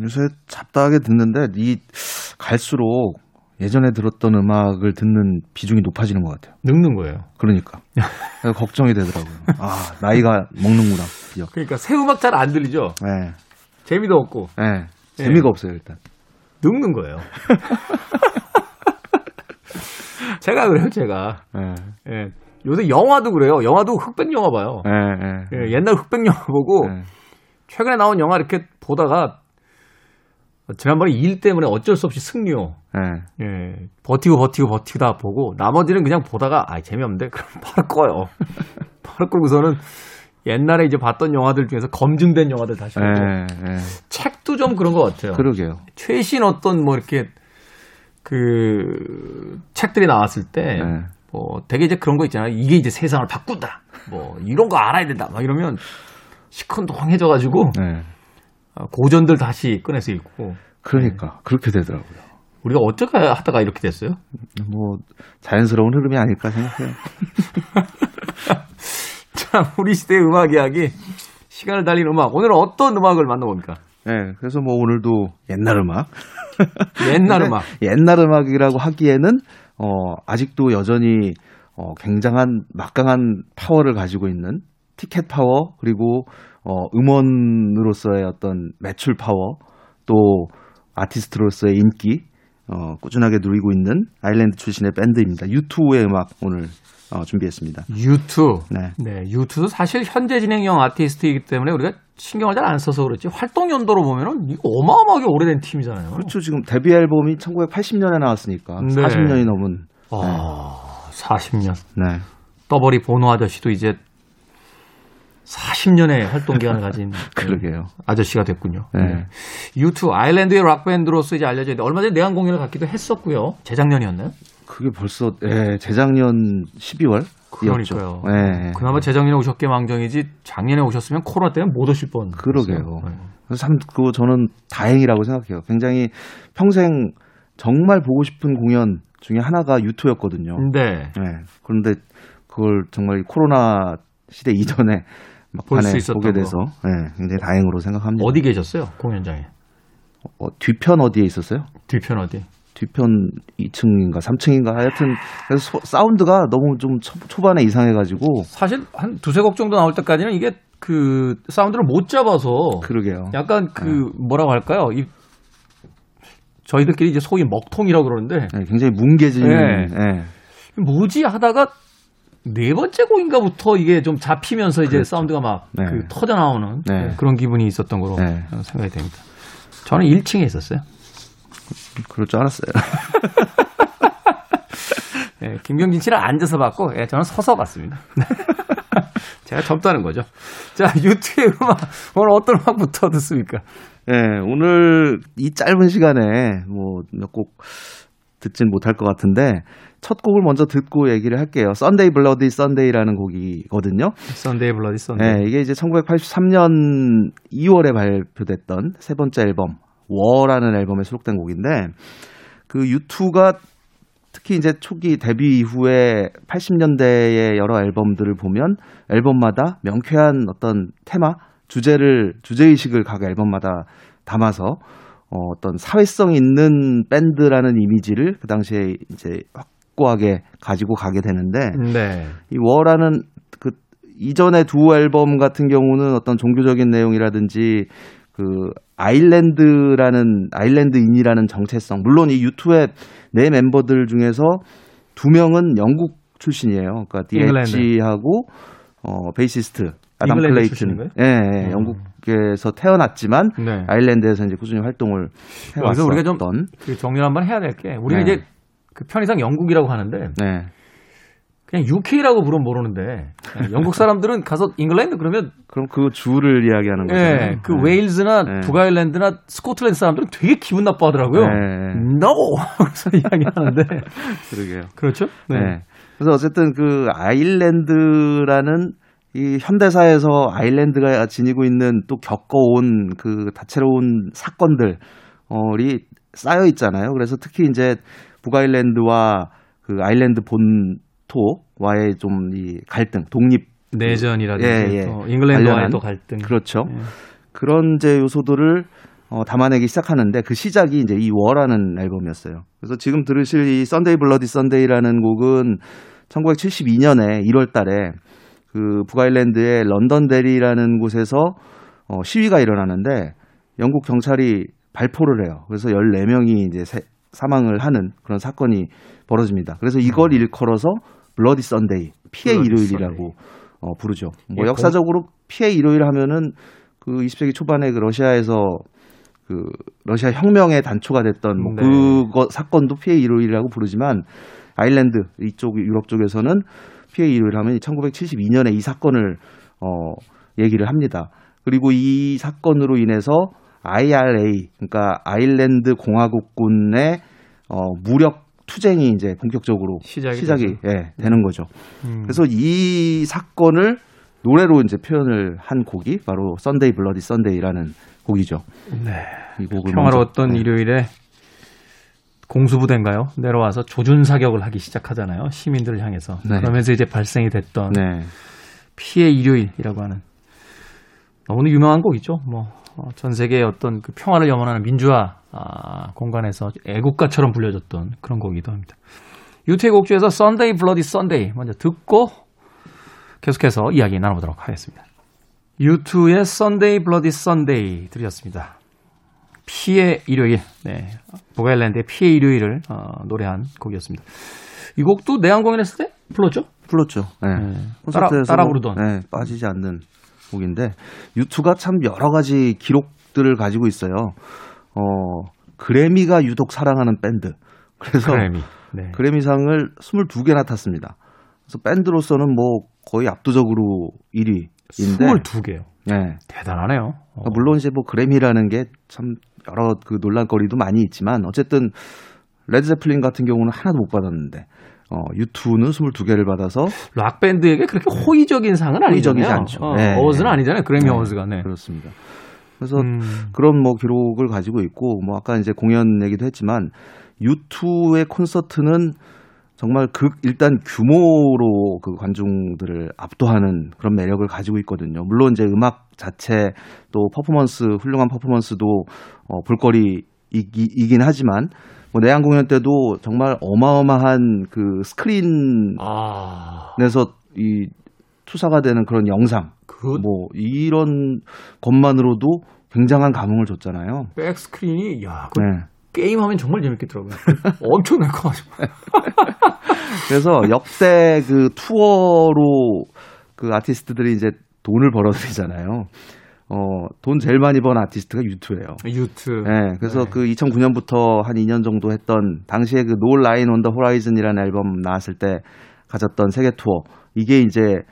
요새 0.00 0.20
잡다하게 0.46 1.00
듣는데 1.00 1.48
이 1.56 1.78
갈수록 2.38 3.14
예전에 3.60 3.90
들었던 3.92 4.34
음악을 4.34 4.94
듣는 4.94 5.40
비중이 5.54 5.82
높아지는 5.82 6.22
것 6.22 6.40
같아요. 6.40 6.56
늙는 6.64 6.94
거예요. 6.96 7.24
그러니까 7.38 7.80
걱정이 8.56 8.94
되더라고요. 8.94 9.34
아 9.58 9.92
나이가 10.00 10.46
먹는구나. 10.60 11.02
드디어. 11.04 11.46
그러니까 11.52 11.76
새 11.76 11.94
음악 11.94 12.20
잘 12.20 12.34
안 12.34 12.52
들리죠? 12.52 12.94
네, 13.02 13.32
재미도 13.84 14.14
없고 14.16 14.48
네. 14.56 14.86
재미가 15.14 15.48
없어요 15.48 15.72
일단. 15.72 15.96
늙는 16.64 16.92
거예요. 16.92 17.16
제가 20.40 20.68
그래요, 20.68 20.88
제가. 20.90 21.42
네, 21.54 21.74
예. 22.10 22.28
요새 22.66 22.88
영화도 22.88 23.32
그래요. 23.32 23.62
영화도 23.62 23.96
흑백 23.96 24.32
영화 24.32 24.50
봐요. 24.50 24.82
네, 24.84 24.90
네. 24.90 25.44
예, 25.66 25.72
옛날 25.72 25.94
흑백 25.94 26.24
영화 26.26 26.44
보고 26.46 26.88
네. 26.88 27.02
최근에 27.68 27.96
나온 27.96 28.18
영화 28.20 28.36
이렇게 28.36 28.64
보다가 28.80 29.40
지난번에 30.76 31.12
일 31.12 31.40
때문에 31.40 31.66
어쩔 31.68 31.96
수 31.96 32.06
없이 32.06 32.20
승리요. 32.20 32.74
네. 32.94 33.00
예, 33.40 33.74
버티고 34.04 34.36
버티고 34.38 34.68
버티다 34.68 35.16
보고 35.16 35.54
나머지는 35.56 36.04
그냥 36.04 36.22
보다가 36.22 36.66
아 36.68 36.80
재미없는데 36.80 37.28
그럼 37.28 37.46
바로 37.62 37.88
꺼요. 37.88 38.28
바로 39.02 39.28
끄고서는 39.28 39.74
옛날에 40.46 40.86
이제 40.86 40.96
봤던 40.96 41.34
영화들 41.34 41.68
중에서 41.68 41.88
검증된 41.88 42.50
영화들 42.50 42.76
다시 42.76 42.98
보고 42.98 43.10
네, 43.10 43.46
네. 43.62 43.76
책도 44.08 44.56
좀 44.56 44.74
그런 44.76 44.92
것 44.92 45.02
같아요. 45.02 45.32
그러게요. 45.34 45.80
최신 45.94 46.42
어떤 46.42 46.84
뭐 46.84 46.94
이렇게 46.96 47.28
그 48.22 49.58
책들이 49.74 50.06
나왔을 50.06 50.44
때 50.44 50.62
네. 50.62 51.02
뭐 51.32 51.62
되게 51.68 51.84
이제 51.84 51.96
그런 51.96 52.16
거 52.16 52.24
있잖아요. 52.24 52.52
이게 52.52 52.76
이제 52.76 52.90
세상을 52.90 53.26
바꾼다. 53.26 53.82
뭐 54.10 54.36
이런 54.44 54.68
거 54.68 54.76
알아야 54.76 55.06
된다. 55.06 55.28
막 55.32 55.42
이러면 55.42 55.76
시큰둥해져가지고 56.50 57.72
네. 57.78 58.02
고전들 58.90 59.36
다시 59.36 59.80
꺼내서 59.82 60.12
읽고 60.12 60.54
그러니까 60.80 61.40
그렇게 61.44 61.70
되더라고요. 61.70 62.32
우리가 62.64 62.80
어떻게 62.80 63.18
하다가 63.18 63.60
이렇게 63.60 63.80
됐어요? 63.80 64.16
뭐 64.68 64.98
자연스러운 65.40 65.94
흐름이 65.94 66.16
아닐까 66.16 66.50
생각해요. 66.50 66.94
참 69.34 69.64
우리 69.78 69.94
시대의 69.94 70.22
음악 70.22 70.52
이야기 70.52 70.88
시간을 71.48 71.84
달린 71.84 72.06
음악 72.06 72.34
오늘은 72.34 72.54
어떤 72.54 72.96
음악을 72.96 73.26
만나봅니까? 73.26 73.74
네, 74.04 74.32
그래서 74.38 74.60
뭐 74.60 74.74
오늘도 74.74 75.32
옛날 75.50 75.78
음악. 75.78 76.08
옛날 77.12 77.42
음악. 77.42 77.62
옛날 77.82 78.18
음악이라고 78.18 78.78
하기에는 78.78 79.40
어 79.78 80.14
아직도 80.26 80.72
여전히 80.72 81.34
어 81.76 81.94
굉장한 81.94 82.64
막강한 82.72 83.42
파워를 83.56 83.94
가지고 83.94 84.28
있는 84.28 84.60
티켓 84.96 85.28
파워 85.28 85.74
그리고 85.78 86.26
어 86.64 86.86
음원으로서의 86.94 88.24
어떤 88.24 88.72
매출 88.78 89.14
파워 89.14 89.58
또 90.06 90.48
아티스트로서의 90.94 91.74
인기 91.76 92.22
어 92.68 92.96
꾸준하게 93.00 93.38
누리고 93.42 93.72
있는 93.72 94.06
아일랜드 94.20 94.56
출신의 94.56 94.92
밴드입니다. 94.96 95.46
U2의 95.46 96.04
음악 96.04 96.28
오늘 96.42 96.68
어 97.10 97.24
준비했습니다. 97.24 97.82
U2. 97.90 98.62
네. 98.70 98.92
네, 98.98 99.22
U2도 99.30 99.68
사실 99.68 100.02
현재 100.04 100.40
진행형 100.40 100.80
아티스트이기 100.80 101.44
때문에 101.44 101.72
우리가 101.72 101.92
신경을 102.16 102.54
잘 102.54 102.64
안 102.64 102.78
써서 102.78 103.02
그렇지 103.02 103.28
활동 103.28 103.70
연도로 103.70 104.02
보면은 104.02 104.56
어마어마하게 104.62 105.26
오래된 105.28 105.60
팀이잖아요. 105.60 106.10
그렇죠. 106.12 106.40
지금 106.40 106.62
데뷔 106.62 106.92
앨범이 106.92 107.36
1980년에 107.36 108.18
나왔으니까 108.18 108.80
네. 108.82 108.94
40년이 108.94 109.44
넘은 109.44 109.86
아, 110.10 111.08
40년. 111.10 111.74
네. 111.96 112.18
떠버리 112.68 113.00
보노 113.02 113.30
아저씨도 113.32 113.70
이제 113.70 113.94
40년의 115.44 116.26
활동 116.28 116.58
기간을 116.58 116.80
가진 116.82 117.10
그러게요. 117.34 117.86
아저씨가 118.06 118.44
됐군요. 118.44 118.86
네. 118.94 119.26
U2 119.76 120.10
아일랜드의 120.12 120.62
락 120.62 120.84
밴드로서 120.84 121.36
이제 121.36 121.44
알려져 121.44 121.72
있는데 121.72 121.82
얼마 121.82 122.00
전에 122.00 122.12
내한 122.12 122.34
공연을 122.34 122.58
갖기도 122.58 122.86
했었고요. 122.86 123.54
재작년이었나요? 123.64 124.30
그게 124.66 124.90
벌써 124.90 125.32
예, 125.44 125.76
재작년 125.78 126.64
12월 126.78 127.24
그러니까요. 127.50 128.22
예. 128.28 128.72
그나마 128.74 129.00
재작년에 129.00 129.36
오셨게 129.36 129.68
망정이지 129.68 130.24
작년에 130.44 130.80
오셨으면 130.80 131.22
코로나 131.22 131.52
때문에 131.52 131.72
못 131.74 131.88
오실 131.88 132.08
뻔. 132.10 132.30
그러게요. 132.30 132.76
했어요. 132.76 133.00
그래서 133.46 133.60
참 133.66 133.76
그거 133.94 134.12
저는 134.12 134.48
다행이라고 134.70 135.24
생각해요. 135.24 135.60
굉장히 135.66 136.08
평생 136.54 137.12
정말 137.58 138.00
보고 138.00 138.22
싶은 138.22 138.54
공연 138.54 139.00
중에 139.20 139.38
하나가 139.38 139.78
유토였거든요. 139.82 140.56
네. 140.72 141.12
네. 141.14 141.38
그런데 141.62 141.94
그걸 142.48 142.84
정말 142.90 143.22
코로나 143.24 143.96
시대 144.30 144.52
이전에 144.52 145.04
볼수 145.66 145.84
막판에 145.86 145.96
있었던 145.98 146.14
보게 146.14 146.28
거. 146.28 146.38
돼서 146.38 146.56
네, 146.84 146.90
굉장히 147.16 147.38
다행으로 147.40 147.78
생각합니다. 147.80 148.24
어디 148.26 148.40
계셨어요? 148.40 148.84
공연장에. 148.98 149.46
어, 150.38 150.46
뒤편 150.58 151.00
어디에 151.00 151.24
있었어요? 151.24 151.64
뒤편 151.88 152.18
어디? 152.18 152.42
뒤편 152.74 153.30
2층인가 153.60 154.18
3층인가 154.18 154.74
하여튼 154.74 155.14
그래서 155.46 155.78
소- 155.78 155.80
사운드가 155.84 156.46
너무 156.50 156.78
좀 156.78 156.98
초, 157.00 157.18
초반에 157.28 157.62
이상해가지고 157.62 158.42
사실 158.44 158.84
한 158.94 159.16
두세 159.18 159.40
곡 159.42 159.56
정도 159.56 159.76
나올 159.76 159.92
때까지는 159.92 160.32
이게 160.32 160.52
그 160.80 161.36
사운드를 161.48 161.84
못 161.84 162.08
잡아서 162.08 162.48
그러게요. 162.82 163.26
약간 163.34 163.68
그 163.74 163.84
네. 163.84 164.10
뭐라고 164.26 164.50
할까요? 164.52 164.88
이 164.92 165.04
저희들끼리 166.64 167.10
이제 167.10 167.20
소위 167.20 167.44
먹통이라고 167.44 168.04
그러는데 168.04 168.48
네, 168.52 168.64
굉장히 168.64 168.92
뭉개지는 168.92 169.48
네. 169.48 169.86
네. 169.86 170.22
뭐지 170.82 171.24
하다가 171.24 171.66
네 172.44 172.74
번째 172.74 173.04
곡인가부터 173.04 173.76
이게 173.76 174.02
좀 174.02 174.16
잡히면서 174.18 174.82
이제 174.82 174.92
그렇죠. 174.92 175.04
사운드가 175.10 175.40
막 175.40 175.68
네. 175.72 175.84
그 175.84 176.06
터져 176.08 176.34
나오는 176.34 176.82
네. 176.86 177.14
그런 177.16 177.36
기분이 177.36 177.66
있었던 177.66 178.00
거로 178.00 178.16
네. 178.16 178.42
생각이 178.62 178.90
됩니다. 178.90 179.16
저는 179.84 180.06
1층에 180.06 180.44
있었어요. 180.44 180.80
그럴 182.08 182.26
줄 182.26 182.40
알았어요. 182.40 182.72
예, 185.42 185.58
김경진 185.62 186.00
씨는 186.00 186.18
앉아서 186.18 186.58
봤고, 186.58 186.92
예, 186.98 187.06
저는 187.06 187.22
서서 187.24 187.54
봤습니다. 187.56 187.98
제가 189.44 189.62
젊다는 189.62 190.02
거죠. 190.02 190.22
자, 190.74 190.92
U2의 190.96 191.48
음악, 191.60 191.78
오늘 192.14 192.30
어떤 192.32 192.56
음악부터 192.56 193.10
듣습니까? 193.10 193.58
예, 194.10 194.14
오늘 194.42 195.20
이 195.36 195.52
짧은 195.52 195.88
시간에 195.88 196.64
뭐 196.68 197.02
몇 197.12 197.30
곡 197.32 197.56
듣진 198.42 198.70
못할 198.70 198.94
것 198.94 199.06
같은데 199.06 199.62
첫 200.00 200.20
곡을 200.20 200.42
먼저 200.42 200.66
듣고 200.66 201.10
얘기를 201.10 201.38
할게요. 201.38 201.72
Sunday 201.74 202.10
Bloody 202.10 202.50
Sunday라는 202.50 203.16
곡이거든요. 203.16 204.10
Sunday 204.16 204.72
Bloody 204.72 204.98
Sunday. 204.98 205.28
예, 205.28 205.44
이게 205.46 205.60
이제 205.60 205.72
1983년 205.72 207.30
2월에 207.52 207.94
발표됐던 207.94 208.94
세 208.98 209.14
번째 209.14 209.42
앨범 209.42 209.76
War라는 210.08 210.74
앨범에 210.74 211.04
수록된 211.04 211.36
곡인데 211.36 211.88
그 212.66 212.80
U2가 212.80 213.56
특히 214.32 214.56
이제 214.56 214.72
초기 214.80 215.18
데뷔 215.18 215.58
이후에 215.58 216.30
80년대의 216.48 217.56
여러 217.58 217.78
앨범들을 217.80 218.34
보면 218.34 218.76
앨범마다 219.10 219.78
명쾌한 219.82 220.46
어떤 220.48 220.88
테마, 221.04 221.34
주제를 221.68 222.34
주제 222.42 222.66
의식을 222.66 223.04
각 223.04 223.22
앨범마다 223.22 223.84
담아서 224.24 224.78
어, 225.32 225.46
어떤 225.50 225.78
사회성 225.78 226.34
있는 226.34 227.04
밴드라는 227.08 227.80
이미지를 227.80 228.36
그 228.38 228.46
당시에 228.46 228.96
이제 229.10 229.40
확고하게 229.54 230.42
가지고 230.60 230.94
가게 230.94 231.22
되는데 231.22 231.70
네. 231.92 232.26
이 232.50 232.58
워라는 232.60 233.22
그 233.58 233.70
이전의 234.18 234.64
두 234.64 234.94
앨범 234.94 235.38
같은 235.38 235.68
경우는 235.68 236.14
어떤 236.14 236.36
종교적인 236.36 236.90
내용이라든지 236.90 237.86
그 238.32 238.70
아일랜드라는 238.96 240.48
아일랜드인이라는 240.52 241.46
정체성 241.46 242.02
물론 242.02 242.28
이 242.28 242.42
U2의 242.44 242.88
네 243.32 243.48
멤버들 243.48 244.06
중에서 244.08 244.42
두 245.14 245.30
명은 245.30 245.78
영국 245.78 246.16
출신이에요. 246.38 247.06
그러니까. 247.08 247.22
The 247.22 247.56
Edge하고 247.56 248.48
어 249.02 249.32
베이시스트 249.32 249.92
아담 250.18 250.38
클레이튼. 250.38 251.10
예, 251.18 251.24
예, 251.24 251.66
음. 251.66 251.72
영국 251.72 251.96
에서 252.28 252.70
태어났지만 252.70 253.50
네. 253.58 253.84
아일랜드에서 253.88 254.44
이제 254.44 254.54
꾸준히 254.54 254.80
활동을 254.80 255.28
여기서 255.76 256.04
우리가 256.04 256.22
좀. 256.22 256.38
그 256.84 256.96
정리를 256.96 257.24
한번 257.24 257.44
해야 257.44 257.60
될 257.60 257.72
게, 257.72 257.96
우리는 257.96 258.24
네. 258.24 258.32
이제 258.32 258.44
그 258.94 259.04
편의상 259.04 259.40
영국이라고 259.40 259.88
하는데, 259.88 260.28
네. 260.36 260.66
그냥 261.66 261.86
UK라고 261.86 262.42
부르면 262.42 262.62
모르는데, 262.62 263.32
예, 263.56 263.72
영국 263.72 263.94
사람들은 263.94 264.44
가서 264.44 264.72
잉글랜드 264.76 265.16
그러면, 265.16 265.52
그럼 265.66 265.86
그 265.90 266.10
주를 266.12 266.64
이야기하는 266.64 267.06
거죠. 267.06 267.18
예, 267.18 267.56
그 267.62 267.74
웨일즈나 267.74 268.42
네. 268.42 268.60
북아일랜드나 268.60 269.38
스코틀랜드 269.46 269.98
사람들은 269.98 270.28
되게 270.30 270.56
기분 270.56 270.84
나빠하더라고요. 270.84 271.46
네. 271.46 271.94
No! 271.96 272.34
그래서 272.76 273.10
이야기하는데. 273.14 273.82
그러게요. 274.50 274.82
그렇죠? 274.94 275.26
네. 275.48 275.82
그래서 276.18 276.32
어쨌든 276.32 276.74
그 276.74 277.06
아일랜드라는 277.14 278.92
이 279.34 279.58
현대사에서 279.60 280.50
아일랜드가 280.52 281.26
지니고 281.26 281.64
있는 281.64 282.02
또 282.06 282.16
겪어온 282.16 283.14
그 283.16 283.50
다채로운 283.54 284.30
사건들이 284.34 284.96
쌓여 286.34 286.66
있잖아요. 286.66 287.12
그래서 287.12 287.36
특히 287.36 287.66
이제 287.68 287.96
북아일랜드와 288.42 289.50
그 289.82 289.98
아일랜드 290.00 290.40
본토와의 290.42 292.16
좀 292.18 292.50
이 292.54 292.80
갈등, 292.88 293.24
독립 293.30 293.66
내전이라든지, 293.96 294.68
예, 294.68 294.98
예. 294.98 295.04
또 295.04 295.26
잉글랜드와의 295.26 295.90
또 295.90 295.98
갈등. 295.98 296.38
그렇죠. 296.38 296.84
예. 296.90 296.96
그런 297.52 297.96
이제 297.96 298.18
요소들을 298.18 298.84
어, 299.28 299.44
담아내기 299.44 299.86
시작하는데 299.86 300.42
그 300.42 300.54
시작이 300.54 300.98
이제 301.00 301.14
이 301.14 301.30
War라는 301.32 301.98
앨범이었어요. 301.98 302.64
그래서 302.80 302.96
지금 302.96 303.24
들으실 303.24 303.66
이 303.66 303.84
Sunday 303.84 304.16
Bloody 304.16 304.46
Sunday라는 304.46 305.22
곡은 305.22 305.78
1972년에 306.28 307.46
1월 307.46 307.72
달에 307.72 308.12
그 308.72 309.02
북아일랜드의 309.08 309.84
런던 309.84 310.26
데리라는 310.28 310.98
곳에서 310.98 311.54
어, 312.08 312.22
시위가 312.22 312.60
일어나는데 312.60 313.34
영국 313.78 314.04
경찰이 314.04 314.66
발포를 314.92 315.46
해요. 315.46 315.64
그래서 315.68 315.88
14명이 315.88 316.66
이제 316.68 316.84
세- 316.84 317.06
사망을 317.32 317.78
하는 317.78 318.10
그런 318.22 318.38
사건이 318.38 318.86
벌어집니다. 319.26 319.76
그래서 319.80 319.98
이걸 319.98 320.32
일컬어서 320.32 320.88
Bloody 321.36 321.62
Sunday, 321.62 322.10
피의 322.30 322.54
Bloody 322.56 322.68
일요일이라고 322.70 323.34
어, 323.80 323.94
부르죠. 323.94 324.32
뭐 324.54 324.64
예, 324.64 324.68
역사적으로 324.68 325.26
피의 325.48 325.70
일요일 325.70 326.04
하면은 326.04 326.52
그 326.98 327.10
20세기 327.12 327.54
초반에 327.54 327.90
그 327.92 327.98
러시아에서 327.98 328.78
그 329.46 329.64
러시아 330.04 330.30
혁명의 330.30 330.82
단초가 330.82 331.22
됐던 331.22 331.60
뭐 331.62 331.72
네. 331.74 331.82
그거 331.82 332.46
사건도 332.50 332.96
피의 332.96 333.16
일요일이라고 333.18 333.68
부르지만 333.70 334.22
아일랜드 334.76 335.18
이쪽 335.40 335.78
유럽 335.78 336.08
쪽에서는 336.08 336.62
피의 337.12 337.28
일요일 337.28 337.56
하면 337.56 337.78
1972년에 337.78 338.72
이 338.74 338.80
사건을 338.80 339.36
어 339.80 340.14
얘기를 340.58 340.88
합니다. 340.88 341.30
그리고 341.64 341.90
이 341.92 342.38
사건으로 342.38 342.96
인해서 342.96 343.32
IRA 343.82 344.68
그러니까 344.78 345.20
아일랜드 345.24 345.94
공화국군의 345.94 347.20
어 347.68 347.94
무력 348.04 348.42
투쟁이 348.66 349.10
이제 349.10 349.34
본격적으로 349.40 349.98
시작이 350.02 350.36
시작이 350.36 350.66
되죠. 350.66 350.78
예, 350.86 351.12
되는 351.20 351.42
거죠. 351.42 351.64
음. 352.04 352.22
그래서 352.22 352.44
이 352.48 353.24
사건을 353.26 353.98
노래로 354.44 354.80
이제 354.82 354.96
표현을 354.96 355.56
한 355.58 355.84
곡이 355.84 356.18
바로 356.26 356.56
Sunday 356.58 356.92
Bloody 356.92 357.20
Sunday라는 357.20 357.86
곡이죠. 358.24 358.62
네. 359.04 359.12
이 359.60 359.66
곡을 359.66 359.92
평화로웠던 359.92 360.48
먼저- 360.48 360.54
네. 360.54 360.60
일요일에 360.60 361.04
공수부대인가요? 362.52 363.28
내려와서 363.38 363.82
조준 363.84 364.24
사격을 364.24 364.62
하기 364.64 364.78
시작하잖아요. 364.78 365.48
시민들을 365.50 366.00
향해서. 366.00 366.38
네. 366.44 366.60
그러면서 366.60 366.92
이제 366.92 367.06
발생이 367.06 367.48
됐던 367.48 367.92
네. 367.92 368.20
피의 368.94 369.30
일요일이라고 369.30 370.02
하는 370.02 370.20
너무나 371.48 371.70
유명한 371.70 372.02
곡이죠. 372.02 372.40
뭐, 372.46 372.68
어, 372.96 373.08
전 373.14 373.32
세계의 373.32 373.62
어떤 373.62 374.02
그 374.02 374.12
평화를 374.14 374.48
염원하는 374.48 374.82
민주화 374.82 375.36
아, 375.50 376.12
공간에서 376.14 376.70
애국가처럼 376.86 377.52
불려졌던 377.52 378.12
그런 378.20 378.38
곡이기도 378.38 378.70
합니다. 378.70 378.96
유태의 379.66 379.90
곡 379.92 380.06
중에서 380.06 380.26
Sunday 380.26 380.76
Bloody 380.76 381.00
Sunday 381.00 381.52
먼저 381.54 381.72
듣고 381.72 382.28
계속해서 383.40 383.92
이야기 383.92 384.18
나눠보도록 384.18 384.60
하겠습니다. 384.60 385.04
U2의 385.80 386.40
Sunday 386.40 387.02
Bloody 387.02 387.28
Sunday 387.28 388.08
들으셨습니다. 388.08 388.81
피해 389.66 390.20
일요일, 390.26 390.58
네, 390.84 391.08
보가일랜드의 391.56 392.04
피해 392.06 392.32
일요일을 392.32 392.80
어, 392.88 393.24
노래한 393.26 393.64
곡이었습니다. 393.80 394.24
이 394.96 395.02
곡도 395.02 395.38
내한 395.38 395.62
공연 395.62 395.80
했을 395.80 396.04
때 396.04 396.12
불렀죠? 396.34 396.64
불렀죠. 396.88 397.22
네. 397.40 397.48
네. 397.48 397.72
따라, 398.12 398.26
콘서트에서 398.28 398.44
따라 398.44 398.66
부르던. 398.66 398.94
네, 398.96 399.20
빠지지 399.30 399.64
않는 399.66 400.00
곡인데 400.50 400.90
U2가 401.36 401.74
참 401.74 402.02
여러 402.04 402.30
가지 402.30 402.74
기록들을 402.78 403.56
가지고 403.56 403.86
있어요. 403.86 404.34
어, 404.94 405.50
그래미가 405.76 406.44
유독 406.44 406.72
사랑하는 406.72 407.20
밴드. 407.22 407.52
그래서 407.98 408.32
그래미. 408.32 408.60
네. 408.92 409.10
그래미상을 409.14 409.94
22개나 409.98 410.66
탔습니다. 410.66 411.16
그래서 411.64 411.78
밴드로서는 411.78 412.54
뭐 412.54 412.80
거의 413.10 413.28
압도적으로 413.28 414.10
1위인데 414.34 414.68
22개요. 415.42 415.84
네. 416.04 416.36
대단하네요. 416.48 417.14
어. 417.34 417.42
물론 417.54 417.76
이제 417.76 417.88
뭐 417.94 418.04
그래미라는 418.04 418.68
게 418.68 418.84
참 419.12 419.34
여러 419.68 419.94
그 420.04 420.18
논란거리도 420.20 420.76
많이 420.76 421.02
있지만 421.02 421.44
어쨌든 421.44 421.90
레드제플린 422.68 423.20
같은 423.20 423.44
경우는 423.44 423.72
하나도 423.72 423.98
못 423.98 424.08
받았는데 424.08 424.66
어, 425.10 425.24
U2는 425.34 425.90
22개를 425.90 426.46
받아서 426.46 426.86
락 427.14 427.40
밴드에게 427.40 427.84
그렇게 427.84 428.06
호의적인 428.10 428.76
상은 428.76 429.02
아니잖아요. 429.02 429.46
않죠. 429.46 429.84
어, 429.84 429.94
네. 429.94 430.14
어워즈는 430.16 430.50
아니잖아요. 430.50 430.84
그래미 430.84 431.04
네. 431.04 431.10
어워즈가. 431.10 431.44
네. 431.44 431.62
그렇습니다. 431.62 432.10
그래서 432.78 432.98
음, 433.00 433.20
그런 433.52 433.80
뭐 433.80 433.94
기록을 433.94 434.48
가지고 434.48 434.80
있고 434.80 435.20
뭐 435.20 435.36
아까 435.36 435.56
이제 435.56 435.72
공연 435.72 436.22
얘기도 436.22 436.46
했지만 436.46 436.90
U2의 437.40 438.28
콘서트는 438.28 439.12
정말 439.76 440.06
극 440.12 440.34
일단 440.42 440.78
규모로 440.84 441.98
그 442.02 442.14
관중들을 442.14 443.10
압도하는 443.16 443.90
그런 443.98 444.14
매력을 444.14 444.46
가지고 444.46 444.78
있거든요. 444.78 445.24
물론 445.24 445.52
이제 445.52 445.64
음악 445.64 446.06
자체 446.22 446.72
또 447.10 447.28
퍼포먼스 447.34 447.84
훌륭한 448.00 448.28
퍼포먼스도 448.28 449.04
어, 449.48 449.62
볼거리 449.62 450.22
이긴 450.50 451.22
하지만 451.22 451.68
뭐 452.12 452.20
내한 452.20 452.42
공연 452.42 452.66
때도 452.66 453.18
정말 453.22 453.56
어마어마한 453.60 454.66
그 454.70 455.02
스크린에서 455.02 455.96
아, 456.00 456.96
이 457.56 457.88
투사가 458.44 458.82
되는 458.82 459.04
그런 459.06 459.26
영상 459.26 459.70
그 459.86 460.18
뭐 460.20 460.48
이런 460.54 461.40
것만으로도 461.80 462.62
굉장한 462.92 463.32
감흥을 463.32 463.64
줬잖아요. 463.66 464.26
백 464.36 464.58
스크린이, 464.58 465.24
야, 465.24 465.48
그 465.54 465.60
네. 465.60 465.84
게임하면 466.12 466.58
정말 466.58 466.82
재밌겠더라고요. 466.82 467.32
엄청날 467.80 468.30
것 468.30 468.50
같아요. 468.50 468.88
그래서 470.28 470.62
역대 470.68 471.42
그 471.46 471.70
투어로 471.74 473.04
그 473.54 473.70
아티스트들이 473.72 474.32
이제 474.32 474.50
돈을 474.82 475.10
벌어들이잖아요. 475.10 476.06
어, 476.68 477.06
돈 477.20 477.38
제일 477.38 477.58
많이 477.58 477.80
번 477.80 477.98
아티스트가 477.98 478.42
유투예요. 478.44 478.96
유튜브. 479.04 479.68
예, 479.68 479.96
그래서 479.98 480.24
네. 480.24 480.30
그 480.30 480.44
2009년부터 480.46 481.42
한 481.42 481.56
2년 481.56 481.84
정도 481.84 482.10
했던 482.10 482.62
당시에 482.66 483.04
그 483.04 483.23
No 483.23 483.36
Line 483.42 483.68
on 483.68 483.77
the 483.77 483.90
Horizon이라는 483.90 484.62
앨범 484.64 485.00
나왔을 485.02 485.34
때 485.34 485.58
가졌던 486.08 486.50
세계 486.50 486.70
투어 486.70 487.02
이게 487.34 487.60
이제 487.60 488.02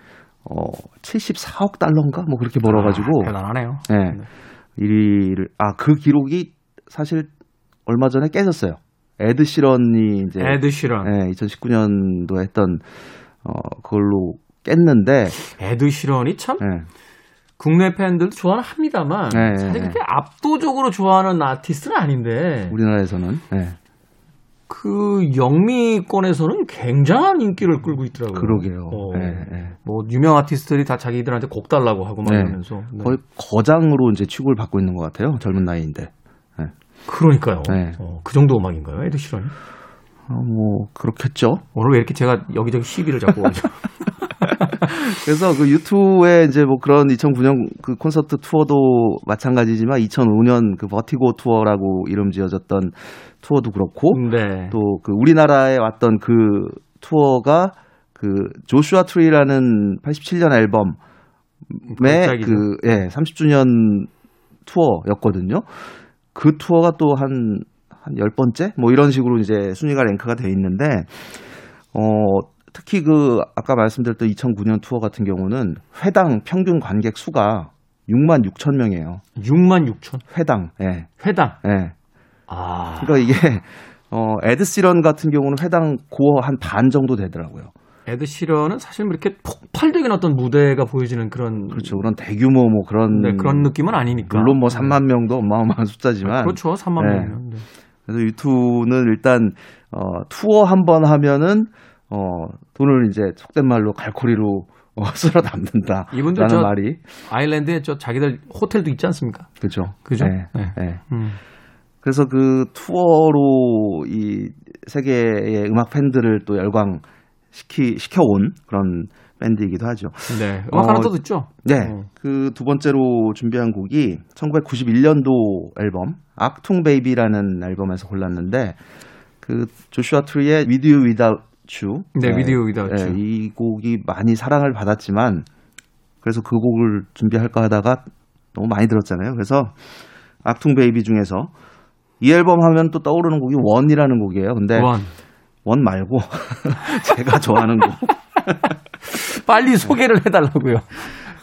어 0.44 0.64
74억 1.02 1.78
달러인가 1.78 2.22
뭐 2.28 2.38
그렇게 2.38 2.60
벌어가지고 2.60 3.22
아, 3.22 3.26
대단하네요. 3.26 3.78
예, 3.92 4.82
1위를 4.82 5.48
아그 5.56 5.94
기록이 5.94 6.52
사실 6.88 7.28
얼마 7.86 8.08
전에 8.08 8.28
깨졌어요. 8.28 8.74
에드 9.20 9.44
시런이 9.44 10.24
이제 10.26 10.40
에드 10.42 10.70
시런. 10.70 11.06
예, 11.06 11.30
2019년도 11.30 12.40
했던 12.42 12.78
어 13.44 13.52
그걸로 13.82 14.34
깼는데 14.64 15.26
에드 15.60 15.88
시런이 15.88 16.36
참 16.36 16.56
예, 16.62 16.82
국내 17.56 17.94
팬들도 17.94 18.30
좋아는 18.30 18.62
합니다만 18.62 19.30
네, 19.30 19.56
사실 19.56 19.72
네. 19.72 19.80
그렇게 19.80 20.00
압도적으로 20.06 20.90
좋아하는 20.90 21.42
아티스트는 21.42 21.96
아닌데 21.96 22.68
우리나라에서는 22.72 23.38
예, 23.54 23.68
그 24.68 25.30
영미권에서는 25.36 26.66
굉장한 26.66 27.40
인기를 27.40 27.82
끌고 27.82 28.04
있더라고요. 28.04 28.40
그러게요. 28.40 28.90
어, 28.92 29.12
예, 29.16 29.44
예. 29.52 29.68
뭐 29.84 30.02
유명 30.10 30.36
아티스트들이 30.36 30.84
다 30.84 30.96
자기들한테 30.96 31.48
곡 31.48 31.68
달라고 31.68 32.04
하고 32.04 32.22
막 32.22 32.30
네. 32.30 32.40
이러면서 32.40 32.82
네. 32.92 33.04
거의 33.04 33.18
거장으로 33.36 34.10
이제 34.12 34.24
취급을 34.26 34.54
받고 34.54 34.78
있는 34.78 34.94
것 34.94 35.02
같아요. 35.02 35.36
젊은 35.40 35.64
나이인데. 35.64 36.10
그러니까요. 37.06 37.62
네. 37.68 37.92
어, 37.98 38.20
그 38.24 38.32
정도 38.32 38.56
음악인가요, 38.56 39.04
에드 39.04 39.18
시런이? 39.18 39.46
어, 40.28 40.34
뭐 40.34 40.88
그렇겠죠. 40.92 41.56
오늘 41.74 41.92
왜 41.92 41.98
이렇게 41.98 42.14
제가 42.14 42.44
여기저기 42.54 42.84
시비를 42.84 43.18
잡고 43.18 43.42
가죠? 43.42 43.68
그래서 45.24 45.56
그 45.56 45.68
유튜브에 45.68 46.44
이제 46.44 46.64
뭐 46.64 46.78
그런 46.78 47.08
2009년 47.08 47.68
그 47.82 47.94
콘서트 47.96 48.36
투어도 48.38 49.18
마찬가지지만 49.26 50.00
2005년 50.00 50.78
그 50.78 50.86
Vertigo 50.86 51.34
투어라고 51.34 52.06
이름 52.08 52.30
지어졌던 52.30 52.92
투어도 53.42 53.70
그렇고 53.70 54.12
네. 54.30 54.68
또그 54.70 55.12
우리나라에 55.12 55.78
왔던 55.78 56.18
그 56.18 56.68
투어가 57.00 57.72
그 58.12 58.48
Joshua 58.66 59.04
Tree라는 59.04 59.98
87년 60.02 60.52
앨범의. 60.52 60.92
그 62.44 62.76
예, 62.84 63.08
30주년 63.08 64.06
투어였거든요. 64.66 65.62
그 66.32 66.56
투어가 66.58 66.92
또 66.92 67.14
한 67.14 67.60
한 68.02 68.16
열번째뭐 68.16 68.90
이런 68.92 69.10
식으로 69.10 69.38
이제 69.38 69.74
순위가 69.74 70.04
랭크가 70.04 70.34
돼 70.34 70.48
있는데 70.50 71.04
어 71.92 72.38
특히 72.72 73.02
그 73.02 73.40
아까 73.56 73.74
말씀드렸던 73.74 74.28
2009년 74.28 74.80
투어 74.80 74.98
같은 75.00 75.24
경우는 75.24 75.76
회당 76.04 76.40
평균 76.44 76.78
관객 76.80 77.16
수가 77.16 77.70
6만 78.08 78.44
6천 78.50 78.76
명이에요. 78.76 79.20
6만 79.38 79.92
6천 79.92 80.18
회당. 80.38 80.70
예. 80.82 81.06
회당. 81.26 81.52
예. 81.66 81.92
아, 82.46 83.00
그러니까 83.00 83.18
이게 83.18 83.60
어 84.10 84.36
에드 84.42 84.64
시런 84.64 85.02
같은 85.02 85.30
경우는 85.30 85.56
회당 85.62 85.96
고어 86.10 86.40
한 86.42 86.56
반 86.60 86.90
정도 86.90 87.14
되더라고요. 87.16 87.70
에드 88.08 88.24
시런은 88.26 88.78
사실 88.78 89.04
뭐 89.04 89.12
이렇게 89.12 89.36
폭발적인 89.44 90.10
어떤 90.10 90.34
무대가 90.34 90.84
보여지는 90.84 91.30
그런 91.30 91.68
그렇죠. 91.68 91.96
그런 91.96 92.14
대규모 92.16 92.68
뭐 92.68 92.82
그런 92.88 93.20
네, 93.20 93.36
그런 93.36 93.62
느낌은 93.62 93.94
아니니까. 93.94 94.36
물론 94.36 94.58
뭐 94.58 94.68
3만 94.68 95.04
명도 95.04 95.36
어마어마한 95.36 95.84
숫자지만 95.84 96.42
그렇죠. 96.44 96.72
3만 96.72 97.02
네. 97.06 97.14
명이면. 97.14 97.50
네. 97.50 97.56
그래서 98.06 98.22
유투는 98.24 99.04
일단 99.08 99.52
어 99.92 100.24
투어 100.28 100.64
한 100.64 100.84
번 100.84 101.04
하면은 101.06 101.66
어 102.10 102.46
돈을 102.74 103.06
이제 103.08 103.22
속된 103.36 103.66
말로 103.66 103.92
갈코리로 103.92 104.66
어, 104.96 105.04
쓸어 105.14 105.40
담는다라는 105.42 106.06
이분들 106.18 106.48
저- 106.48 106.60
말이 106.60 106.96
아일랜드에 107.30 107.82
저 107.82 107.96
자기들 107.96 108.40
호텔도 108.60 108.90
있지 108.90 109.06
않습니까? 109.06 109.46
그죠. 109.60 109.94
그죠? 110.02 110.26
네. 110.26 110.46
네. 110.54 110.72
네. 110.76 111.00
음. 111.12 111.30
그래서 112.00 112.24
그 112.26 112.64
투어로 112.72 114.06
이 114.08 114.48
세계의 114.86 115.66
음악 115.70 115.90
팬들을 115.90 116.40
또 116.46 116.56
열광 116.56 117.00
시키 117.50 117.98
시켜온 117.98 118.52
그런 118.66 119.06
밴드이기도 119.40 119.86
하죠. 119.88 120.08
네. 120.38 120.64
음악 120.72 120.84
어, 120.84 120.88
하나 120.88 121.00
더 121.00 121.10
듣죠? 121.10 121.46
네. 121.64 121.88
어. 121.90 122.04
그두 122.14 122.64
번째로 122.64 123.32
준비한 123.34 123.72
곡이 123.72 124.18
1991년도 124.34 125.80
앨범 125.80 126.14
Achtung 126.36 126.82
Baby라는 126.82 127.62
앨범에서 127.62 128.06
골랐는데 128.08 128.74
그 129.40 129.66
Joshua 129.90 130.22
Tree의 130.22 130.66
With 130.68 130.88
or 130.90 131.04
Without 131.06 131.42
You 131.82 132.02
네, 132.14 132.28
With 132.30 132.54
or 132.54 132.66
Without 132.66 132.94
You. 132.94 133.16
이 133.18 133.50
곡이 133.50 134.02
많이 134.06 134.34
사랑을 134.34 134.72
받았지만 134.72 135.44
그래서 136.20 136.42
그 136.42 136.56
곡을 136.58 137.02
준비할까 137.14 137.62
하다가 137.62 138.04
너무 138.54 138.68
많이 138.68 138.88
들었잖아요. 138.88 139.32
그래서 139.32 139.72
Achtung 140.44 140.74
Baby 140.74 141.02
중에서 141.04 141.48
이 142.20 142.32
앨범 142.32 142.62
하면 142.62 142.90
또 142.90 142.98
떠오르는 143.00 143.40
곡이 143.40 143.56
One이라는 143.62 144.18
곡이에요. 144.18 144.54
근데 144.54 144.80
One. 144.80 145.00
One 145.64 145.82
말고 145.82 146.18
제가 147.16 147.38
좋아하는 147.38 147.78
곡 147.78 147.90
빨리 149.46 149.76
소개를 149.76 150.18
해달라고요. 150.26 150.76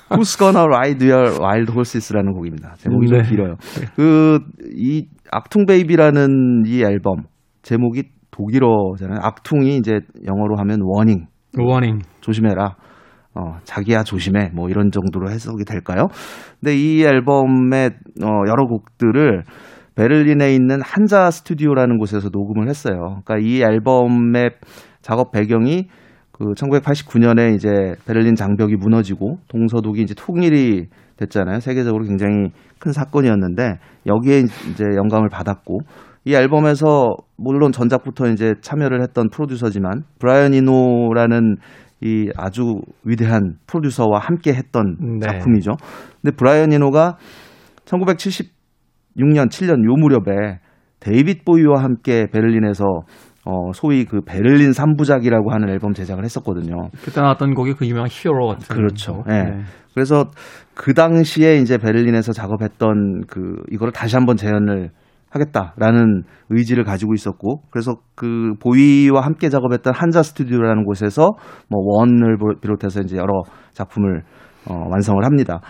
Who's 0.09 0.37
Gonna 0.37 0.63
Ride 0.65 1.09
Your 1.11 1.41
Wild 1.41 1.71
Horses라는 1.71 2.33
곡입니다. 2.33 2.75
제목이 2.77 3.07
네. 3.11 3.23
좀 3.23 3.29
길어요. 3.29 3.55
그 3.95 4.39
이 4.77 5.07
Achtung 5.31 5.65
Baby라는 5.65 6.63
이 6.67 6.81
앨범 6.83 7.23
제목이 7.63 8.03
독일어잖아요. 8.37 9.19
Achtung이 9.21 9.77
이제 9.77 9.99
영어로 10.25 10.57
하면 10.57 10.79
warning 10.83 11.25
warning. 11.57 11.99
조심해라. 12.21 12.75
어, 13.35 13.57
자기야 13.63 14.03
조심해. 14.03 14.49
뭐 14.53 14.69
이런 14.69 14.91
정도로 14.91 15.29
해석이 15.29 15.63
될까요? 15.65 16.07
근데 16.59 16.75
이 16.75 17.03
앨범의 17.03 17.91
어, 18.23 18.27
여러 18.47 18.65
곡들을 18.67 19.43
베를린에 19.95 20.53
있는 20.53 20.79
한자 20.83 21.31
스튜디오라는 21.31 21.97
곳에서 21.97 22.29
녹음을 22.31 22.67
했어요. 22.67 23.21
그러니까 23.25 23.37
이 23.39 23.61
앨범의 23.61 24.51
작업 25.01 25.31
배경이 25.31 25.87
그 26.31 26.45
1989년에 26.53 27.55
이제 27.55 27.95
베를린 28.05 28.35
장벽이 28.35 28.75
무너지고 28.75 29.37
동서독이 29.47 30.01
이제 30.01 30.13
통일이 30.15 30.87
됐잖아요. 31.17 31.59
세계적으로 31.61 32.05
굉장히 32.05 32.51
큰 32.77 32.91
사건이었는데 32.91 33.79
여기에 34.05 34.39
이제 34.71 34.83
영감을 34.95 35.29
받았고 35.29 35.79
이 36.27 36.35
앨범에서 36.35 37.15
물론 37.37 37.71
전작부터 37.71 38.27
이제 38.27 38.55
참여를 38.59 39.01
했던 39.01 39.29
프로듀서지만 39.29 40.03
브라이언 40.19 40.53
이노라는 40.55 41.55
이 42.01 42.29
아주 42.35 42.81
위대한 43.05 43.55
프로듀서와 43.65 44.19
함께 44.19 44.53
했던 44.53 44.97
네. 45.21 45.25
작품이죠. 45.25 45.71
근데 46.21 46.35
브라이언 46.35 46.73
이노가 46.73 47.15
1976년, 47.85 49.47
7년 49.49 49.85
요 49.85 49.95
무렵에 49.95 50.59
데이빗 50.99 51.45
보위와 51.45 51.81
함께 51.81 52.27
베를린에서 52.29 52.83
어, 53.45 53.71
소위 53.73 54.03
그 54.03 54.19
베를린 54.19 54.73
삼부작이라고 54.73 55.53
하는 55.53 55.69
앨범 55.69 55.93
제작을 55.93 56.25
했었거든요. 56.25 56.89
그때 57.05 57.21
나왔던 57.21 57.53
곡이 57.53 57.75
그 57.75 57.87
유명한 57.87 58.09
Heroes 58.11 58.47
같은. 58.47 58.75
그렇죠. 58.75 59.23
곡. 59.23 59.27
예. 59.29 59.43
네. 59.43 59.61
그래서 59.93 60.25
그 60.73 60.93
당시에 60.93 61.55
이제 61.55 61.77
베를린에서 61.77 62.33
작업했던 62.33 63.21
그 63.29 63.63
이거를 63.71 63.93
다시 63.93 64.17
한번 64.17 64.35
재현을 64.35 64.89
하겠다라는 65.29 66.23
의지를 66.49 66.83
가지고 66.83 67.13
있었고 67.13 67.61
그래서 67.69 67.97
그 68.15 68.53
보위와 68.61 69.21
함께 69.21 69.49
작업했던 69.49 69.93
한자 69.93 70.23
스튜디오라는 70.23 70.85
곳에서 70.85 71.31
뭐 71.69 71.81
One을 71.83 72.37
비롯해서 72.61 73.01
이제 73.01 73.17
여러 73.17 73.43
작품을 73.73 74.23
어, 74.69 74.87
완성을 74.89 75.23
합니다. 75.23 75.61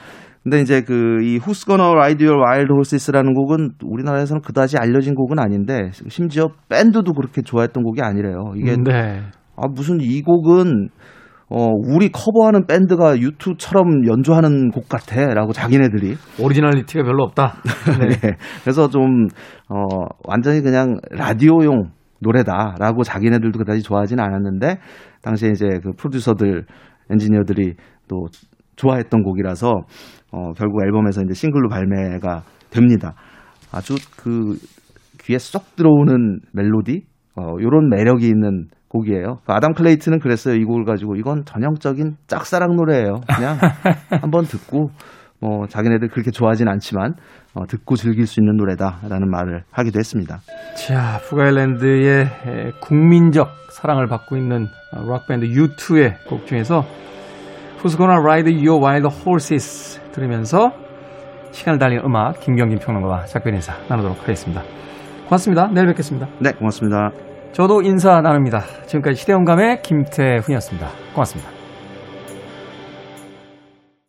근데 0.44 0.62
이제 0.62 0.82
그 0.82 1.18
이 1.22 1.40
Who's 1.40 1.66
Gonna 1.66 1.92
Ride 1.92 2.26
Your 2.26 2.42
Wild 2.42 2.72
Horses라는 2.72 3.34
곡은 3.34 3.72
우리나라에서는 3.84 4.42
그다지 4.42 4.78
알려진 4.78 5.14
곡은 5.14 5.40
아닌데 5.40 5.90
심지어 6.08 6.50
밴드도 6.70 7.14
그렇게 7.14 7.42
좋아했던 7.42 7.84
곡이 7.84 8.02
아니래요. 8.02 8.54
이게 8.56 8.78
네. 8.78 9.24
아 9.56 9.68
무슨 9.68 10.00
이 10.00 10.22
곡은 10.22 10.90
어 11.50 11.70
우리 11.86 12.10
커버하는 12.10 12.66
밴드가 12.68 13.18
유투처럼 13.20 14.06
연주하는 14.08 14.70
곡 14.72 14.90
같아 14.90 15.28
라고 15.34 15.54
자기네들이 15.54 16.16
originality가 16.42 17.04
별로 17.04 17.24
없다. 17.24 17.56
네. 18.02 18.10
네. 18.20 18.38
그래서 18.64 18.90
좀 18.90 19.30
어 19.70 20.06
완전히 20.24 20.62
그냥 20.62 20.98
라디오용 21.12 21.92
노래다라고 22.22 23.04
자기네들도 23.04 23.60
그다지 23.60 23.82
좋아하진 23.84 24.20
않았는데 24.20 24.80
당시에 25.22 25.50
이제 25.50 25.68
그 25.84 25.92
프로듀서들 25.92 26.66
엔지니어들이 27.12 27.76
또 28.08 28.26
좋아했던 28.78 29.24
곡이라서 29.24 29.74
어 30.32 30.54
결국 30.54 30.84
앨범에서 30.84 31.22
이제 31.24 31.34
싱글로 31.34 31.70
발매가 31.70 32.44
됩니다. 32.70 33.14
아주 33.72 33.96
그 34.16 34.56
귀에 35.22 35.38
쏙 35.38 35.76
들어오는 35.76 36.40
멜로디 36.54 37.04
어 37.36 37.56
요런 37.62 37.90
매력이 37.90 38.26
있는 38.26 38.68
곡이에요. 38.90 39.40
그 39.46 39.54
아담 39.54 39.74
클레이튼은 39.74 40.20
그랬어요. 40.20 40.56
이 40.56 40.64
곡을 40.64 40.86
가지고 40.86 41.16
이건 41.16 41.44
전형적인 41.46 42.18
짝사랑 42.28 42.76
노래예요. 42.76 43.22
그냥 43.28 43.58
한번 44.22 44.46
듣고 44.46 44.92
뭐 45.40 45.68
자기네들 45.68 46.08
그렇게 46.10 46.32
좋아하진 46.32 46.68
않지만 46.68 47.16
어, 47.54 47.66
듣고 47.68 47.96
즐길 47.96 48.28
수 48.28 48.40
있는 48.40 48.56
노래다라는 48.58 49.30
말을 49.30 49.64
하기도 49.72 50.00
했습니다. 50.00 50.40
자, 50.76 51.20
북아일랜드의 51.28 52.24
에, 52.24 52.72
국민적 52.82 53.50
사랑을 53.72 54.08
받고 54.08 54.38
있는 54.38 54.68
어, 54.94 55.04
록밴드 55.04 55.48
U2의 55.48 56.28
곡 56.28 56.46
중에서 56.48 56.86
Who's 57.82 57.98
Gonna 57.98 58.20
Ride 58.20 58.52
Your 58.68 58.84
Wild 58.84 59.08
Horses 59.08 60.02
들으면서 60.12 60.72
시간을 61.52 61.80
달리는 61.80 62.04
음악 62.04 62.40
김경진 62.40 62.80
평론가와 62.80 63.26
작별 63.26 63.54
인사 63.54 63.74
나누도록 63.88 64.22
하겠습니다. 64.22 64.64
고맙습니다. 65.26 65.68
내일 65.68 65.88
뵙겠습니다. 65.88 66.28
네, 66.40 66.52
고맙습니다. 66.52 67.27
저도 67.58 67.82
인사 67.82 68.22
나눕니다. 68.22 68.62
지금까지 68.86 69.20
시대용감의 69.20 69.82
김태훈이었습니다. 69.82 70.90
고맙습니다. 71.16 71.57